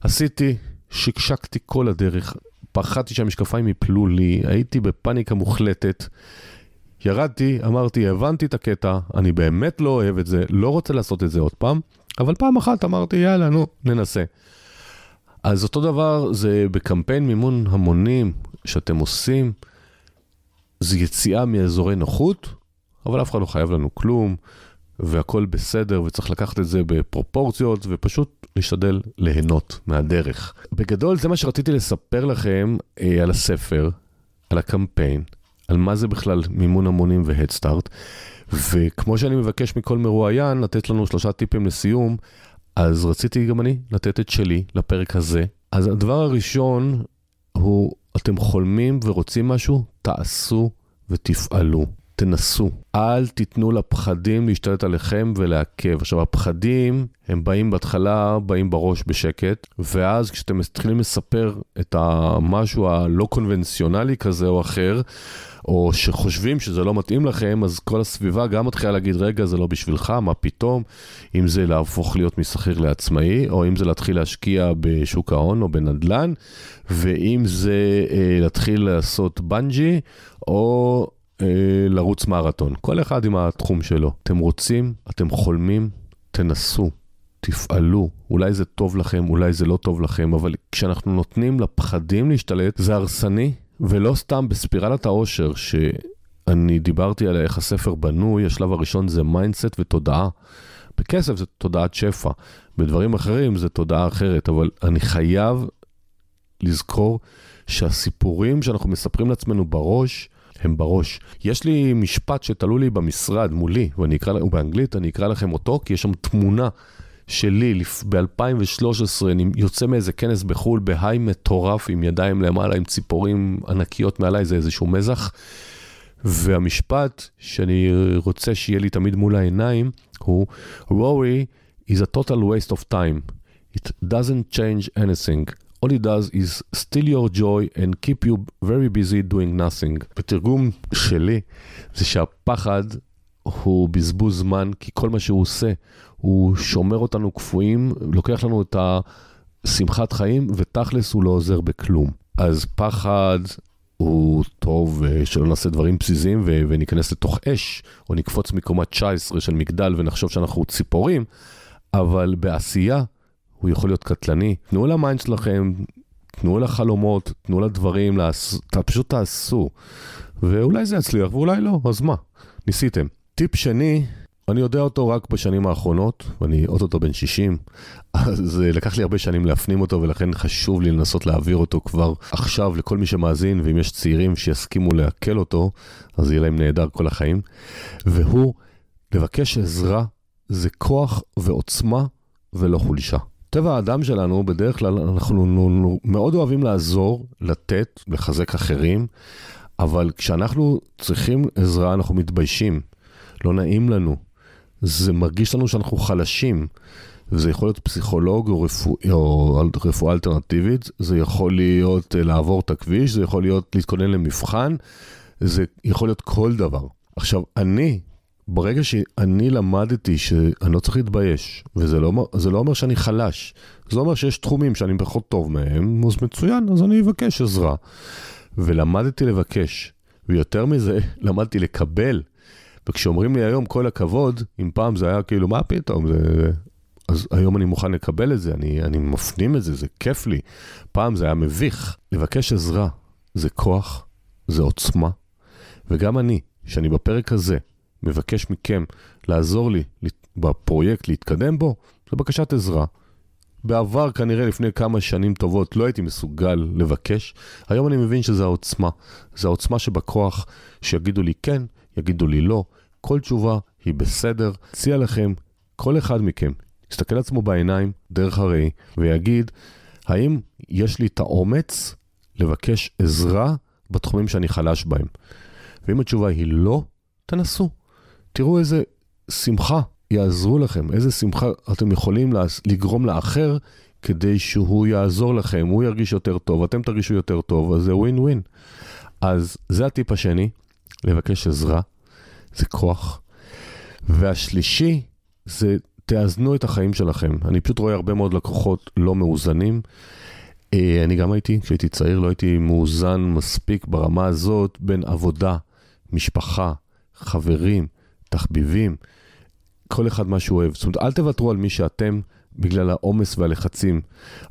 עשיתי, 0.02 0.56
שקשקתי 0.90 1.60
כל 1.66 1.88
הדרך, 1.88 2.36
פחדתי 2.72 3.14
שהמשקפיים 3.14 3.68
יפלו 3.68 4.08
לי, 4.08 4.42
הייתי 4.46 4.80
בפאניקה 4.80 5.36
מוחלטת. 5.36 6.06
ירדתי, 7.06 7.60
אמרתי, 7.66 8.08
הבנתי 8.08 8.46
את 8.46 8.54
הקטע, 8.54 9.00
אני 9.16 9.32
באמת 9.32 9.82
לא 9.82 9.90
אוהב 9.90 10.18
את 10.18 10.28
זה, 10.28 10.44
לא 10.50 10.70
רוצה 10.70 10.94
לעשות 10.94 11.24
את 11.24 11.32
זה 11.32 11.40
עוד 11.40 11.54
פעם. 11.54 11.80
אבל 12.20 12.36
פעם 12.36 12.58
אחת 12.58 12.84
אמרתי, 12.84 13.16
יאללה, 13.16 13.50
נו, 13.50 13.68
ננסה. 13.86 14.24
אז 15.44 15.64
אותו 15.64 15.82
דבר 15.82 16.34
זה 16.34 16.66
בקמפיין 16.72 17.28
מימון 17.28 17.66
המונים 17.70 18.32
שאתם 18.66 18.98
עושים, 18.98 19.52
זה 20.80 20.98
יציאה 20.98 21.46
מאזורי 21.46 21.96
נוחות, 21.96 22.50
אבל 23.06 23.22
אף 23.22 23.32
אחד 23.32 23.40
לא 23.40 23.46
חייב 23.46 23.72
לנו 23.72 23.96
כלום, 23.96 24.36
והכל 25.00 25.46
בסדר, 25.46 26.02
וצריך 26.02 26.30
לקחת 26.30 26.60
את 26.60 26.68
זה 26.68 26.84
בפרופורציות, 26.84 27.86
ופשוט 27.90 28.48
להשתדל 28.56 29.02
ליהנות 29.18 29.80
מהדרך. 29.88 30.54
בגדול, 30.74 31.18
זה 31.18 31.28
מה 31.28 31.36
שרציתי 31.36 31.72
לספר 31.72 32.26
לכם 32.26 32.78
אה, 33.02 33.24
על 33.24 33.30
הספר, 33.30 33.90
על 34.50 34.58
הקמפיין, 34.58 35.24
על 35.70 35.78
מה 35.78 35.96
זה 35.96 36.08
בכלל 36.08 36.42
מימון 36.50 36.88
המונים 36.88 37.22
והדסטארט. 37.26 37.90
וכמו 38.54 39.18
שאני 39.18 39.36
מבקש 39.36 39.76
מכל 39.76 39.98
מרואיין 39.98 40.62
לתת 40.62 40.90
לנו 40.90 41.08
שלושה 41.08 41.32
טיפים 41.32 41.66
לסיום, 41.66 42.18
אז 42.76 43.06
רציתי 43.06 43.46
גם 43.46 43.62
אני 43.62 43.78
לתת 43.92 44.20
את 44.20 44.30
שלי 44.30 44.64
לפרק 44.76 45.16
הזה. 45.16 45.44
אז 45.72 45.88
הדבר 45.88 46.22
הראשון 46.22 47.04
הוא, 47.52 47.92
אתם 48.18 48.38
חולמים 48.38 49.00
ורוצים 49.04 49.48
משהו, 49.48 49.84
תעשו 50.02 50.70
ותפעלו. 51.10 51.86
תנסו. 52.20 52.70
אל 52.96 53.28
תיתנו 53.28 53.72
לפחדים 53.72 54.48
להשתלט 54.48 54.84
עליכם 54.84 55.34
ולעכב. 55.38 55.98
עכשיו, 56.02 56.22
הפחדים, 56.22 57.08
הם 57.28 57.44
באים 57.44 57.72
בהתחלה, 57.72 58.40
באים 58.40 58.70
בראש 58.70 59.04
בשקט, 59.08 59.68
ואז 59.80 60.32
כשאתם 60.32 60.58
מתחילים 60.58 61.00
לספר 61.00 61.56
את 61.80 61.96
המשהו 61.98 62.88
הלא 62.88 63.26
קונבנציונלי 63.26 64.18
כזה 64.18 64.48
או 64.48 64.62
אחר, 64.62 65.02
או 65.68 65.94
שחושבים 65.94 66.60
שזה 66.60 66.84
לא 66.84 66.94
מתאים 66.94 67.26
לכם, 67.26 67.64
אז 67.64 67.80
כל 67.80 68.02
הסביבה 68.02 68.48
גם 68.48 68.66
מתחילה 68.66 68.92
להגיד, 68.92 69.16
רגע, 69.16 69.46
זה 69.46 69.58
לא 69.58 69.68
בשבילך, 69.68 70.10
מה 70.10 70.34
פתאום? 70.34 70.84
אם 71.36 71.48
זה 71.48 71.68
להפוך 71.68 72.16
להיות 72.16 72.38
משכיר 72.38 72.80
לעצמאי, 72.80 73.50
או 73.50 73.68
אם 73.68 73.76
זה 73.76 73.86
להתחיל 73.86 74.16
להשקיע 74.16 74.72
בשוק 74.80 75.34
ההון 75.34 75.62
או 75.62 75.70
בנדל"ן, 75.70 76.34
ואם 76.90 77.42
זה 77.46 78.06
אה, 78.10 78.38
להתחיל 78.42 78.82
לעשות 78.82 79.42
בנג'י, 79.42 80.00
או 80.48 81.08
לרוץ 81.90 82.28
מרתון. 82.28 82.74
כל 82.82 83.02
אחד 83.02 83.26
עם 83.26 83.36
התחום 83.36 83.82
שלו. 83.82 84.14
אתם 84.24 84.38
רוצים, 84.38 84.94
אתם 85.10 85.30
חולמים, 85.30 85.90
תנסו. 86.32 86.92
תפעלו, 87.42 88.10
אולי 88.30 88.54
זה 88.54 88.66
טוב 88.66 88.98
לכם, 88.98 89.30
אולי 89.30 89.54
זה 89.54 89.66
לא 89.66 89.78
טוב 89.78 90.02
לכם, 90.02 90.34
אבל 90.34 90.54
כשאנחנו 90.72 91.14
נותנים 91.14 91.60
לפחדים 91.60 92.30
להשתלט, 92.30 92.78
זה 92.78 92.96
הרסני, 92.96 93.54
ולא 93.80 94.16
סתם 94.16 94.50
בספירלת 94.50 95.06
העושר, 95.06 95.54
שאני 95.54 96.80
דיברתי 96.80 97.28
על 97.28 97.38
איך 97.38 97.58
הספר 97.58 97.96
בנוי, 97.96 98.46
השלב 98.46 98.72
הראשון 98.72 99.08
זה 99.08 99.24
mindset 99.24 99.80
ותודעה. 99.80 100.30
בכסף 100.98 101.36
זה 101.36 101.46
תודעת 101.58 101.94
שפע, 101.94 102.30
בדברים 102.78 103.14
אחרים 103.14 103.56
זה 103.56 103.70
תודעה 103.70 104.08
אחרת, 104.08 104.50
אבל 104.50 104.70
אני 104.84 105.00
חייב 105.00 105.66
לזכור 106.64 107.20
שהסיפורים 107.68 108.62
שאנחנו 108.62 108.90
מספרים 108.90 109.30
לעצמנו 109.30 109.66
בראש, 109.66 110.30
הם 110.62 110.78
בראש. 110.78 111.20
יש 111.44 111.64
לי 111.64 111.94
משפט 111.94 112.44
שתלו 112.44 112.78
לי 112.78 112.90
במשרד 112.90 113.54
מולי, 113.54 113.90
ואני 113.98 114.16
אקרא, 114.16 114.40
הוא 114.40 114.52
באנגלית, 114.52 114.96
אני 114.96 115.10
אקרא 115.10 115.28
לכם 115.28 115.54
אותו, 115.54 115.80
כי 115.86 115.94
יש 115.94 116.02
שם 116.02 116.12
תמונה 116.14 116.70
שלי 117.28 117.84
ב-2013, 118.10 119.26
אני 119.32 119.46
יוצא 119.56 119.86
מאיזה 119.86 120.12
כנס 120.12 120.44
בחו"ל 120.44 120.80
ב 120.80 120.88
high 120.88 121.18
מטורף 121.18 121.90
עם 121.90 122.04
ידיים 122.04 122.42
למעלה, 122.42 122.76
עם 122.76 122.84
ציפורים 122.84 123.60
ענקיות 123.68 124.20
מעליי, 124.20 124.46
זה 124.46 124.56
איזשהו 124.56 124.88
מזח. 124.88 125.32
והמשפט 126.24 127.24
שאני 127.38 127.92
רוצה 128.16 128.56
שיהיה 128.56 128.80
לי 128.80 128.90
תמיד 128.90 129.16
מול 129.16 129.36
העיניים 129.36 129.92
הוא, 130.20 130.48
worry 130.92 131.46
is 131.92 131.96
a 131.96 132.18
total 132.18 132.38
waste 132.38 132.72
of 132.72 132.84
time. 132.94 133.34
It 133.78 133.92
doesn't 134.06 134.52
change 134.52 134.90
anything. 134.98 135.69
All 135.82 135.92
it 135.92 136.02
does 136.02 136.30
is 136.34 136.62
steal 136.76 137.08
your 137.16 137.30
joy 137.30 137.62
and 137.82 137.92
keep 138.02 138.26
you 138.26 138.36
very 138.62 138.90
busy 138.90 139.22
doing 139.22 139.56
nothing. 139.56 140.04
בתרגום 140.18 140.72
שלי 140.94 141.42
זה 141.96 142.06
שהפחד 142.06 142.84
הוא 143.44 143.90
בזבוז 143.90 144.40
זמן, 144.40 144.72
כי 144.80 144.92
כל 144.94 145.10
מה 145.10 145.20
שהוא 145.20 145.42
עושה, 145.42 145.72
הוא 146.18 146.56
שומר 146.56 146.98
אותנו 146.98 147.32
קפואים, 147.32 147.94
לוקח 148.14 148.44
לנו 148.44 148.62
את 148.62 148.76
השמחת 148.80 150.14
חיים, 150.14 150.48
ותכלס 150.56 151.14
הוא 151.14 151.24
לא 151.24 151.30
עוזר 151.30 151.62
בכלום. 151.62 152.12
אז 152.38 152.66
פחד 152.76 153.40
הוא 153.98 154.44
טוב 154.60 155.04
אה, 155.04 155.26
שלא 155.26 155.48
נעשה 155.48 155.70
דברים 155.70 155.98
פזיזים 155.98 156.42
וניכנס 156.46 157.12
לתוך 157.12 157.40
אש, 157.54 157.84
או 158.10 158.16
נקפוץ 158.16 158.52
מקומה 158.52 158.86
19 158.86 159.42
של 159.42 159.54
מגדל 159.54 159.94
ונחשוב 159.98 160.32
שאנחנו 160.32 160.66
ציפורים, 160.66 161.26
אבל 161.94 162.36
בעשייה 162.40 163.04
הוא 163.60 163.70
יכול 163.70 163.90
להיות 163.90 164.04
קטלני. 164.04 164.56
תנו 164.70 164.88
ל 164.88 164.94
mind 164.94 165.20
שלכם, 165.20 165.74
תנו 166.32 166.60
לחלומות, 166.60 167.34
תנו 167.42 167.60
לדברים, 167.60 168.18
לעש... 168.18 168.56
פשוט 168.86 169.10
תעשו. 169.10 169.70
ואולי 170.44 170.86
זה 170.86 170.96
יצליח 170.96 171.34
ואולי 171.34 171.62
לא, 171.62 171.80
אז 171.86 172.02
מה? 172.02 172.16
ניסיתם. 172.68 173.06
טיפ 173.36 173.56
שני, 173.56 174.06
אני 174.50 174.60
יודע 174.60 174.80
אותו 174.80 175.08
רק 175.08 175.30
בשנים 175.30 175.68
האחרונות, 175.68 176.24
ואני 176.42 176.68
אוטוטו 176.68 177.00
בן 177.00 177.14
60, 177.14 177.58
אז 178.14 178.62
אה, 178.62 178.72
לקח 178.72 178.98
לי 178.98 179.04
הרבה 179.04 179.18
שנים 179.18 179.46
להפנים 179.46 179.82
אותו, 179.82 180.02
ולכן 180.02 180.34
חשוב 180.34 180.82
לי 180.82 180.92
לנסות 180.92 181.26
להעביר 181.26 181.58
אותו 181.58 181.82
כבר 181.82 182.14
עכשיו 182.32 182.76
לכל 182.76 182.98
מי 182.98 183.06
שמאזין, 183.06 183.62
ואם 183.64 183.78
יש 183.78 183.92
צעירים 183.92 184.36
שיסכימו 184.36 184.94
לעכל 184.94 185.38
אותו, 185.38 185.72
אז 186.18 186.32
יהיה 186.32 186.42
להם 186.42 186.56
נהדר 186.56 186.88
כל 186.92 187.08
החיים. 187.08 187.42
והוא, 188.06 188.54
לבקש 189.14 189.58
עזרה 189.58 190.06
זה 190.50 190.70
כוח 190.70 191.22
ועוצמה 191.40 192.06
ולא 192.54 192.78
חולשה. 192.78 193.18
טבע 193.50 193.76
האדם 193.76 194.04
שלנו, 194.04 194.44
בדרך 194.44 194.80
כלל 194.80 195.00
אנחנו 195.00 195.46
מאוד 196.04 196.36
אוהבים 196.36 196.64
לעזור, 196.64 197.26
לתת, 197.42 198.00
לחזק 198.08 198.56
אחרים, 198.56 199.08
אבל 199.80 200.12
כשאנחנו 200.18 200.82
צריכים 200.98 201.46
עזרה 201.56 201.94
אנחנו 201.94 202.16
מתביישים, 202.16 202.82
לא 203.46 203.54
נעים 203.54 203.90
לנו. 203.90 204.16
זה 204.82 205.14
מרגיש 205.14 205.56
לנו 205.56 205.68
שאנחנו 205.68 205.98
חלשים. 205.98 206.68
וזה 207.32 207.50
יכול 207.50 207.68
להיות 207.68 207.80
פסיכולוג 207.80 208.50
או, 208.50 208.62
רפוא, 208.62 208.96
או 209.12 209.62
רפואה 209.86 210.14
אלטרנטיבית, 210.14 210.90
זה 211.00 211.18
יכול 211.18 211.56
להיות 211.56 212.16
אה, 212.16 212.24
לעבור 212.24 212.60
את 212.60 212.70
הכביש, 212.70 213.12
זה 213.12 213.22
יכול 213.22 213.44
להיות 213.44 213.76
להתכונן 213.76 214.12
למבחן, 214.12 214.76
זה 215.40 215.64
יכול 215.84 216.08
להיות 216.08 216.22
כל 216.22 216.56
דבר. 216.56 216.88
עכשיו, 217.16 217.42
אני, 217.58 218.00
ברגע 218.52 218.84
שאני 218.84 219.50
למדתי 219.50 220.18
שאני 220.18 220.52
לא 220.70 220.80
צריך 220.80 220.98
להתבייש, 220.98 221.64
וזה 221.76 222.00
לא, 222.00 222.12
לא 222.52 222.58
אומר 222.58 222.74
שאני 222.74 222.96
חלש, 222.96 223.54
זה 223.90 224.00
אומר 224.00 224.16
שיש 224.16 224.38
תחומים 224.38 224.76
שאני 224.76 224.98
פחות 224.98 225.30
טוב 225.30 225.52
מהם, 225.52 226.02
אז 226.08 226.16
מצוין, 226.22 226.70
אז 226.74 226.82
אני 226.82 227.02
אבקש 227.02 227.42
עזרה. 227.42 227.76
ולמדתי 228.58 229.26
לבקש, 229.26 229.94
ויותר 230.30 230.66
מזה, 230.66 231.00
למדתי 231.28 231.60
לקבל. 231.60 232.22
וכשאומרים 232.90 233.36
לי 233.36 233.44
היום 233.44 233.66
כל 233.66 233.88
הכבוד, 233.88 234.44
אם 234.60 234.72
פעם 234.74 234.96
זה 234.96 235.08
היה 235.10 235.24
כאילו, 235.24 235.48
מה 235.48 235.64
פתאום, 235.64 236.08
זה... 236.08 236.52
אז 237.08 237.28
היום 237.32 237.58
אני 237.58 237.66
מוכן 237.66 237.92
לקבל 237.92 238.34
את 238.34 238.42
זה, 238.42 238.54
אני, 238.54 238.82
אני 238.84 238.98
מפנים 238.98 239.56
את 239.56 239.64
זה, 239.64 239.76
זה 239.76 239.88
כיף 240.00 240.28
לי. 240.28 240.40
פעם 240.92 241.16
זה 241.16 241.26
היה 241.26 241.34
מביך. 241.34 241.98
לבקש 242.12 242.54
עזרה 242.54 242.88
זה 243.34 243.50
כוח, 243.50 244.06
זה 244.48 244.62
עוצמה, 244.62 245.10
וגם 245.92 246.20
אני, 246.20 246.40
שאני 246.66 246.90
בפרק 246.90 247.32
הזה 247.32 247.58
מבקש 248.04 248.50
מכם 248.50 248.84
לעזור 249.28 249.72
לי 249.72 249.84
בפרויקט, 250.38 251.08
להתקדם 251.08 251.58
בו, 251.58 251.76
זה 252.12 252.18
בקשת 252.18 252.54
עזרה. 252.54 252.86
בעבר, 253.64 254.12
כנראה 254.12 254.46
לפני 254.46 254.74
כמה 254.74 255.02
שנים 255.02 255.34
טובות, 255.34 255.76
לא 255.76 255.86
הייתי 255.86 256.02
מסוגל 256.02 256.68
לבקש. 256.76 257.34
היום 257.68 257.88
אני 257.88 257.98
מבין 257.98 258.22
שזה 258.22 258.44
העוצמה. 258.44 258.90
זה 259.36 259.48
העוצמה 259.48 259.80
שבכוח, 259.80 260.46
שיגידו 260.82 261.22
לי 261.22 261.34
כן, 261.44 261.62
יגידו 261.98 262.28
לי 262.28 262.42
לא. 262.42 262.64
כל 263.02 263.20
תשובה 263.20 263.60
היא 263.86 263.94
בסדר. 263.94 264.52
אציע 264.72 264.98
לכם, 264.98 265.34
כל 265.76 265.98
אחד 265.98 266.22
מכם, 266.22 266.52
יסתכל 266.92 267.18
עצמו 267.18 267.42
בעיניים, 267.42 267.92
דרך 268.12 268.40
הראי, 268.40 268.70
ויגיד, 268.98 269.52
האם 270.06 270.40
יש 270.70 271.00
לי 271.00 271.08
את 271.08 271.20
האומץ 271.20 271.96
לבקש 272.40 272.92
עזרה 273.00 273.56
בתחומים 273.92 274.28
שאני 274.28 274.48
חלש 274.48 274.86
בהם? 274.86 275.06
ואם 275.88 276.00
התשובה 276.00 276.28
היא 276.28 276.48
לא, 276.48 276.84
תנסו. 277.26 277.70
תראו 278.40 278.60
איזה 278.60 278.84
שמחה 279.32 279.82
יעזרו 280.12 280.60
לכם, 280.60 280.94
איזה 280.94 281.12
שמחה 281.12 281.48
אתם 281.72 281.92
יכולים 281.92 282.34
לגרום 282.68 283.06
לאחר 283.06 283.58
כדי 284.02 284.40
שהוא 284.40 284.88
יעזור 284.88 285.36
לכם, 285.36 285.68
הוא 285.68 285.84
ירגיש 285.84 286.12
יותר 286.12 286.38
טוב, 286.38 286.64
אתם 286.64 286.82
תרגישו 286.82 287.14
יותר 287.14 287.42
טוב, 287.42 287.74
אז 287.74 287.84
זה 287.84 287.96
ווין 287.96 288.20
ווין. 288.20 288.42
אז 289.22 289.58
זה 289.70 289.86
הטיפ 289.86 290.12
השני, 290.12 290.50
לבקש 291.04 291.48
עזרה, 291.48 291.82
זה 292.56 292.66
כוח. 292.66 293.22
והשלישי, 294.10 295.02
זה 295.46 295.78
תאזנו 296.06 296.56
את 296.56 296.64
החיים 296.64 296.94
שלכם. 296.94 297.32
אני 297.46 297.62
פשוט 297.62 297.80
רואה 297.80 297.94
הרבה 297.94 298.14
מאוד 298.14 298.34
לקוחות 298.34 298.92
לא 298.98 299.16
מאוזנים. 299.16 299.82
אה, 300.74 301.02
אני 301.04 301.16
גם 301.16 301.32
הייתי, 301.32 301.62
כשהייתי 301.62 301.90
צעיר, 301.90 302.20
לא 302.20 302.28
הייתי 302.28 302.58
מאוזן 302.58 303.22
מספיק 303.22 303.86
ברמה 303.88 304.26
הזאת 304.26 304.78
בין 304.80 305.04
עבודה, 305.06 305.58
משפחה, 306.14 306.74
חברים, 307.16 307.88
תחביבים, 308.30 308.96
כל 309.88 310.08
אחד 310.08 310.28
מה 310.28 310.40
שהוא 310.40 310.58
אוהב. 310.58 310.74
זאת 310.74 310.84
אומרת, 310.84 310.98
אל 310.98 311.12
תוותרו 311.12 311.52
על 311.52 311.58
מי 311.58 311.70
שאתם 311.70 312.20
בגלל 312.60 312.90
העומס 312.90 313.38
והלחצים. 313.38 314.02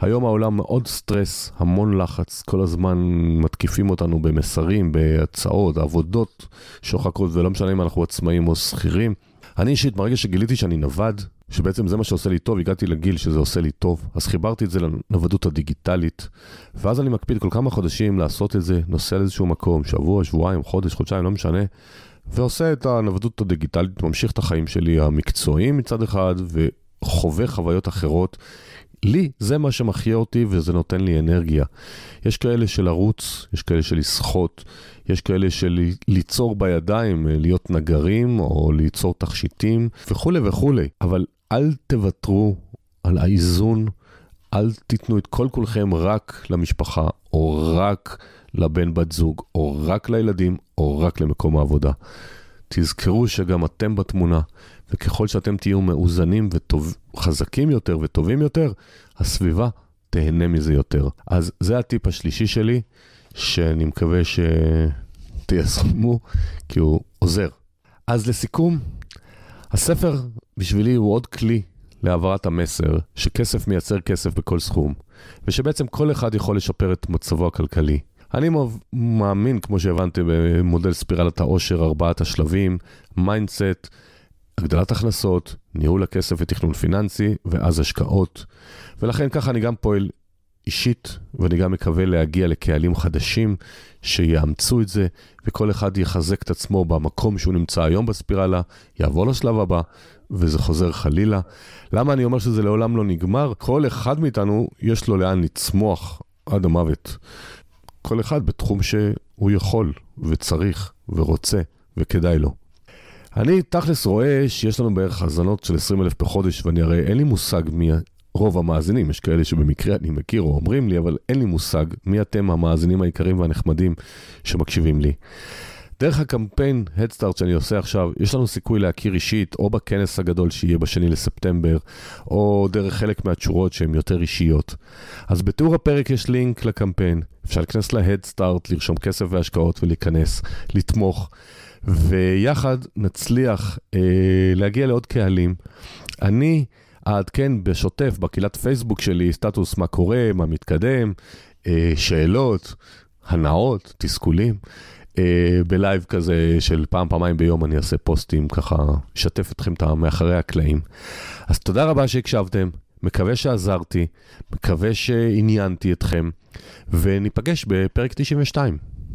היום 0.01 0.25
העולם 0.25 0.57
מאוד 0.57 0.87
סטרס, 0.87 1.53
המון 1.57 1.99
לחץ, 1.99 2.43
כל 2.43 2.61
הזמן 2.61 2.99
מתקיפים 3.43 3.91
אותנו 3.91 4.23
במסרים, 4.23 4.93
בהצעות, 4.93 5.77
עבודות 5.77 6.47
שוחקות, 6.83 7.31
ולא 7.33 7.51
משנה 7.51 7.73
אם 7.73 7.83
אנחנו 7.83 8.03
עצמאים 8.03 8.49
או 8.49 8.57
שכירים. 8.57 9.14
אני 9.59 9.71
אישית, 9.71 9.97
ברגע 9.97 10.17
שגיליתי 10.17 10.57
שאני 10.57 10.77
נווד, 10.77 11.23
שבעצם 11.51 11.87
זה 11.87 11.97
מה 11.97 12.05
שעושה 12.05 12.31
לי 12.31 12.38
טוב, 12.38 12.59
הגעתי 12.59 12.87
לגיל 12.87 13.17
שזה 13.17 13.38
עושה 13.38 13.61
לי 13.61 13.71
טוב, 13.71 14.09
אז 14.14 14.27
חיברתי 14.27 14.64
את 14.64 14.71
זה 14.71 14.81
לנוודות 14.81 15.47
הדיגיטלית, 15.47 16.29
ואז 16.75 17.01
אני 17.01 17.09
מקפיד 17.09 17.38
כל 17.38 17.49
כמה 17.51 17.71
חודשים 17.71 18.19
לעשות 18.19 18.57
את 18.57 18.62
זה, 18.62 18.81
נוסע 18.88 19.19
לאיזשהו 19.19 19.47
מקום, 19.47 19.85
שבוע, 19.85 20.25
שבועיים, 20.25 20.62
חודש, 20.62 20.95
חודשיים, 20.95 21.25
לא 21.25 21.31
משנה, 21.31 21.62
ועושה 22.33 22.73
את 22.73 22.87
הנוודות 22.87 23.41
הדיגיטלית, 23.41 24.03
ממשיך 24.03 24.31
את 24.31 24.38
החיים 24.38 24.67
שלי 24.67 25.01
המקצועיים 25.01 25.77
מצד 25.77 26.03
אחד, 26.03 26.35
וחווה 27.03 27.47
חוויות 27.47 27.88
אחרות. 27.88 28.37
לי 29.05 29.31
זה 29.38 29.59
מה 29.59 29.73
שמחיה 29.73 30.17
אותי 30.17 30.45
וזה 30.49 30.73
נותן 30.73 31.01
לי 31.01 31.19
אנרגיה. 31.19 31.64
יש 32.25 32.37
כאלה 32.37 32.67
של 32.67 32.85
לרוץ, 32.85 33.47
יש 33.53 33.62
כאלה 33.62 33.83
של 33.83 33.99
לשחות, 33.99 34.64
יש 35.09 35.21
כאלה 35.21 35.51
של 35.51 35.81
ליצור 36.09 36.57
בידיים, 36.57 37.27
להיות 37.29 37.71
נגרים 37.71 38.41
או 38.41 38.73
ליצור 38.73 39.14
תכשיטים 39.19 39.88
וכולי 40.11 40.38
וכולי. 40.38 40.88
אבל 41.01 41.27
אל 41.53 41.73
תוותרו 41.87 42.57
על 43.05 43.19
האיזון, 43.19 43.87
אל 44.55 44.71
תיתנו 44.87 45.19
את 45.19 45.27
כל 45.27 45.49
כולכם 45.51 45.95
רק 45.95 46.47
למשפחה 46.51 47.09
או 47.33 47.73
רק 47.77 48.25
לבן 48.55 48.95
בת 48.95 49.12
זוג, 49.12 49.43
או 49.55 49.83
רק 49.87 50.11
לילדים, 50.11 50.57
או 50.79 50.99
רק 50.99 51.21
למקום 51.21 51.57
העבודה. 51.57 51.93
תזכרו 52.69 53.29
שגם 53.29 53.64
אתם 53.64 53.97
בתמונה, 53.97 54.41
וככל 54.93 55.27
שאתם 55.27 55.57
תהיו 55.57 55.81
מאוזנים 55.81 56.49
וחזקים 57.14 57.71
יותר 57.71 57.99
וטובים 58.01 58.43
יותר, 58.43 58.73
הסביבה 59.17 59.69
תהנה 60.11 60.49
מזה 60.49 60.73
יותר. 60.73 61.09
אז 61.27 61.53
זה 61.61 61.79
הטיפ 61.79 62.07
השלישי 62.07 62.47
שלי, 62.47 62.81
שאני 63.35 63.85
מקווה 63.85 64.21
שתיישמו, 65.45 66.21
כי 66.69 66.79
הוא 66.79 67.01
עוזר. 67.19 67.49
אז 68.07 68.27
לסיכום, 68.27 68.79
הספר 69.71 70.14
בשבילי 70.57 70.95
הוא 70.95 71.12
עוד 71.12 71.27
כלי 71.27 71.62
להעברת 72.03 72.47
המסר 72.47 72.99
שכסף 73.14 73.69
מייצר 73.69 74.01
כסף 74.01 74.38
בכל 74.38 74.59
סכום, 74.59 74.95
ושבעצם 75.49 75.87
כל 75.87 76.11
אחד 76.11 76.35
יכול 76.35 76.57
לשפר 76.57 76.93
את 76.93 77.09
מצבו 77.09 77.47
הכלכלי. 77.47 77.99
אני 78.35 78.49
מאמין, 78.93 79.61
כמו 79.61 79.81
שהבנתם, 79.81 80.23
במודל 80.27 80.93
ספירלת 80.93 81.41
העושר, 81.41 81.85
ארבעת 81.85 82.21
השלבים, 82.21 82.79
mindset, 83.16 83.88
הגדלת 84.59 84.91
הכנסות, 84.91 85.57
ניהול 85.75 86.03
הכסף 86.03 86.37
ותכנון 86.38 86.73
פיננסי, 86.73 87.35
ואז 87.45 87.81
השקעות. 87.81 88.45
ולכן 89.03 89.29
ככה 89.29 89.51
אני 89.51 89.61
גם 89.61 89.75
פועל 89.77 90.09
אישית, 90.67 91.19
ואני 91.35 91.57
גם 91.57 91.73
מקווה 91.73 92.07
להגיע 92.07 92.47
לקהלים 92.47 92.95
חדשים 92.95 93.57
שיאמצו 94.03 94.81
את 94.81 94.88
זה, 94.88 95.07
וכל 95.47 95.71
אחד 95.71 95.99
יחזק 95.99 96.43
את 96.43 96.51
עצמו 96.51 96.85
במקום 96.85 97.38
שהוא 97.38 97.55
נמצא 97.55 97.83
היום 97.83 98.07
בספירלה, 98.07 98.61
יעבור 99.01 99.27
לשלב 99.27 99.59
הבא, 99.59 99.81
וזה 100.31 100.59
חוזר 100.59 100.93
חלילה. 100.93 101.41
למה 101.93 102.12
אני 102.12 102.25
אומר 102.25 102.38
שזה 102.38 102.62
לעולם 102.62 102.97
לא 102.97 103.05
נגמר? 103.05 103.53
כל 103.59 103.87
אחד 103.87 104.21
מאיתנו 104.21 104.69
יש 104.83 105.09
לו 105.09 105.17
לאן 105.17 105.41
לצמוח 105.41 106.23
עד 106.47 106.64
המוות. 106.64 107.17
כל 108.09 108.21
אחד 108.21 108.47
בתחום 108.47 108.83
שהוא 108.83 109.51
יכול 109.51 109.92
וצריך 110.18 110.92
ורוצה 111.09 111.62
וכדאי 111.97 112.38
לו. 112.38 112.55
אני 113.37 113.62
תכלס 113.62 114.07
רואה 114.07 114.49
שיש 114.49 114.81
לנו 114.81 114.94
בערך 114.94 115.23
האזנות 115.23 115.64
של 115.64 115.75
20 115.75 116.03
אלף 116.03 116.12
בחודש, 116.23 116.66
ואני 116.66 116.83
הרי 116.83 117.07
אין 117.07 117.16
לי 117.16 117.25
מושג 117.25 117.62
מי 117.73 117.90
רוב 118.35 118.59
המאזינים, 118.59 119.11
יש 119.11 119.21
כאלה 119.21 119.44
שבמקרה 119.44 119.97
אני 119.97 120.11
מכיר 120.11 120.42
או 120.42 120.55
אומרים 120.55 120.88
לי, 120.88 120.99
אבל 120.99 121.16
אין 121.29 121.38
לי 121.38 121.44
מושג 121.44 121.87
מי 122.07 122.21
אתם 122.21 122.51
המאזינים 122.51 123.03
העיקריים 123.03 123.40
והנחמדים 123.40 123.94
שמקשיבים 124.44 125.01
לי. 125.01 125.12
דרך 126.00 126.20
הקמפיין 126.20 126.84
Headstart 126.96 127.38
שאני 127.38 127.52
עושה 127.52 127.78
עכשיו, 127.78 128.11
יש 128.20 128.34
לנו 128.34 128.46
סיכוי 128.46 128.80
להכיר 128.80 129.14
אישית, 129.14 129.54
או 129.58 129.70
בכנס 129.70 130.18
הגדול 130.18 130.50
שיהיה 130.50 130.78
בשני 130.78 131.08
לספטמבר, 131.08 131.76
או 132.26 132.68
דרך 132.72 132.94
חלק 132.94 133.24
מהתשורות 133.24 133.72
שהן 133.72 133.94
יותר 133.94 134.20
אישיות. 134.20 134.74
אז 135.28 135.42
בתיאור 135.42 135.74
הפרק 135.74 136.11
יש 136.11 136.28
לינק 136.28 136.64
לקמפיין, 136.64 137.22
אפשר 137.44 137.61
להיכנס 137.61 137.92
ל-Headstart, 137.92 138.70
לרשום 138.70 138.96
כסף 138.96 139.26
והשקעות 139.30 139.82
ולהיכנס, 139.82 140.42
לתמוך, 140.74 141.30
ויחד 141.84 142.78
נצליח 142.96 143.78
אה, 143.94 144.00
להגיע 144.54 144.87
לעוד 144.87 145.06
קהלים. 145.06 145.54
אני 146.22 146.64
אעדכן 147.06 147.64
בשוטף 147.64 148.18
בקהילת 148.18 148.56
פייסבוק 148.56 149.00
שלי, 149.00 149.32
סטטוס 149.32 149.78
מה 149.78 149.87
קורה, 149.87 150.30
מה 150.34 150.46
מתקדם, 150.46 151.12
אה, 151.66 151.92
שאלות, 151.96 152.74
הנאות, 153.28 153.94
תסכולים. 153.98 154.54
אה, 155.18 155.61
בלייב 155.66 156.04
כזה 156.09 156.57
של 156.61 156.85
פעם, 156.90 157.09
פעמיים 157.09 157.37
ביום 157.37 157.64
אני 157.64 157.76
אעשה 157.76 157.98
פוסטים, 157.98 158.48
ככה 158.48 158.76
אשתף 159.16 159.52
אתכם 159.52 159.72
את 159.72 159.83
מאחורי 159.83 160.37
הקלעים. 160.37 160.81
אז 161.46 161.59
תודה 161.59 161.85
רבה 161.85 162.09
שהקשבתם, 162.09 162.70
מקווה 163.02 163.37
שעזרתי, 163.37 164.07
מקווה 164.52 164.94
שעניינתי 164.94 165.92
אתכם, 165.92 166.31
וניפגש 166.88 167.64
בפרק 167.68 168.12
92. 168.12 168.97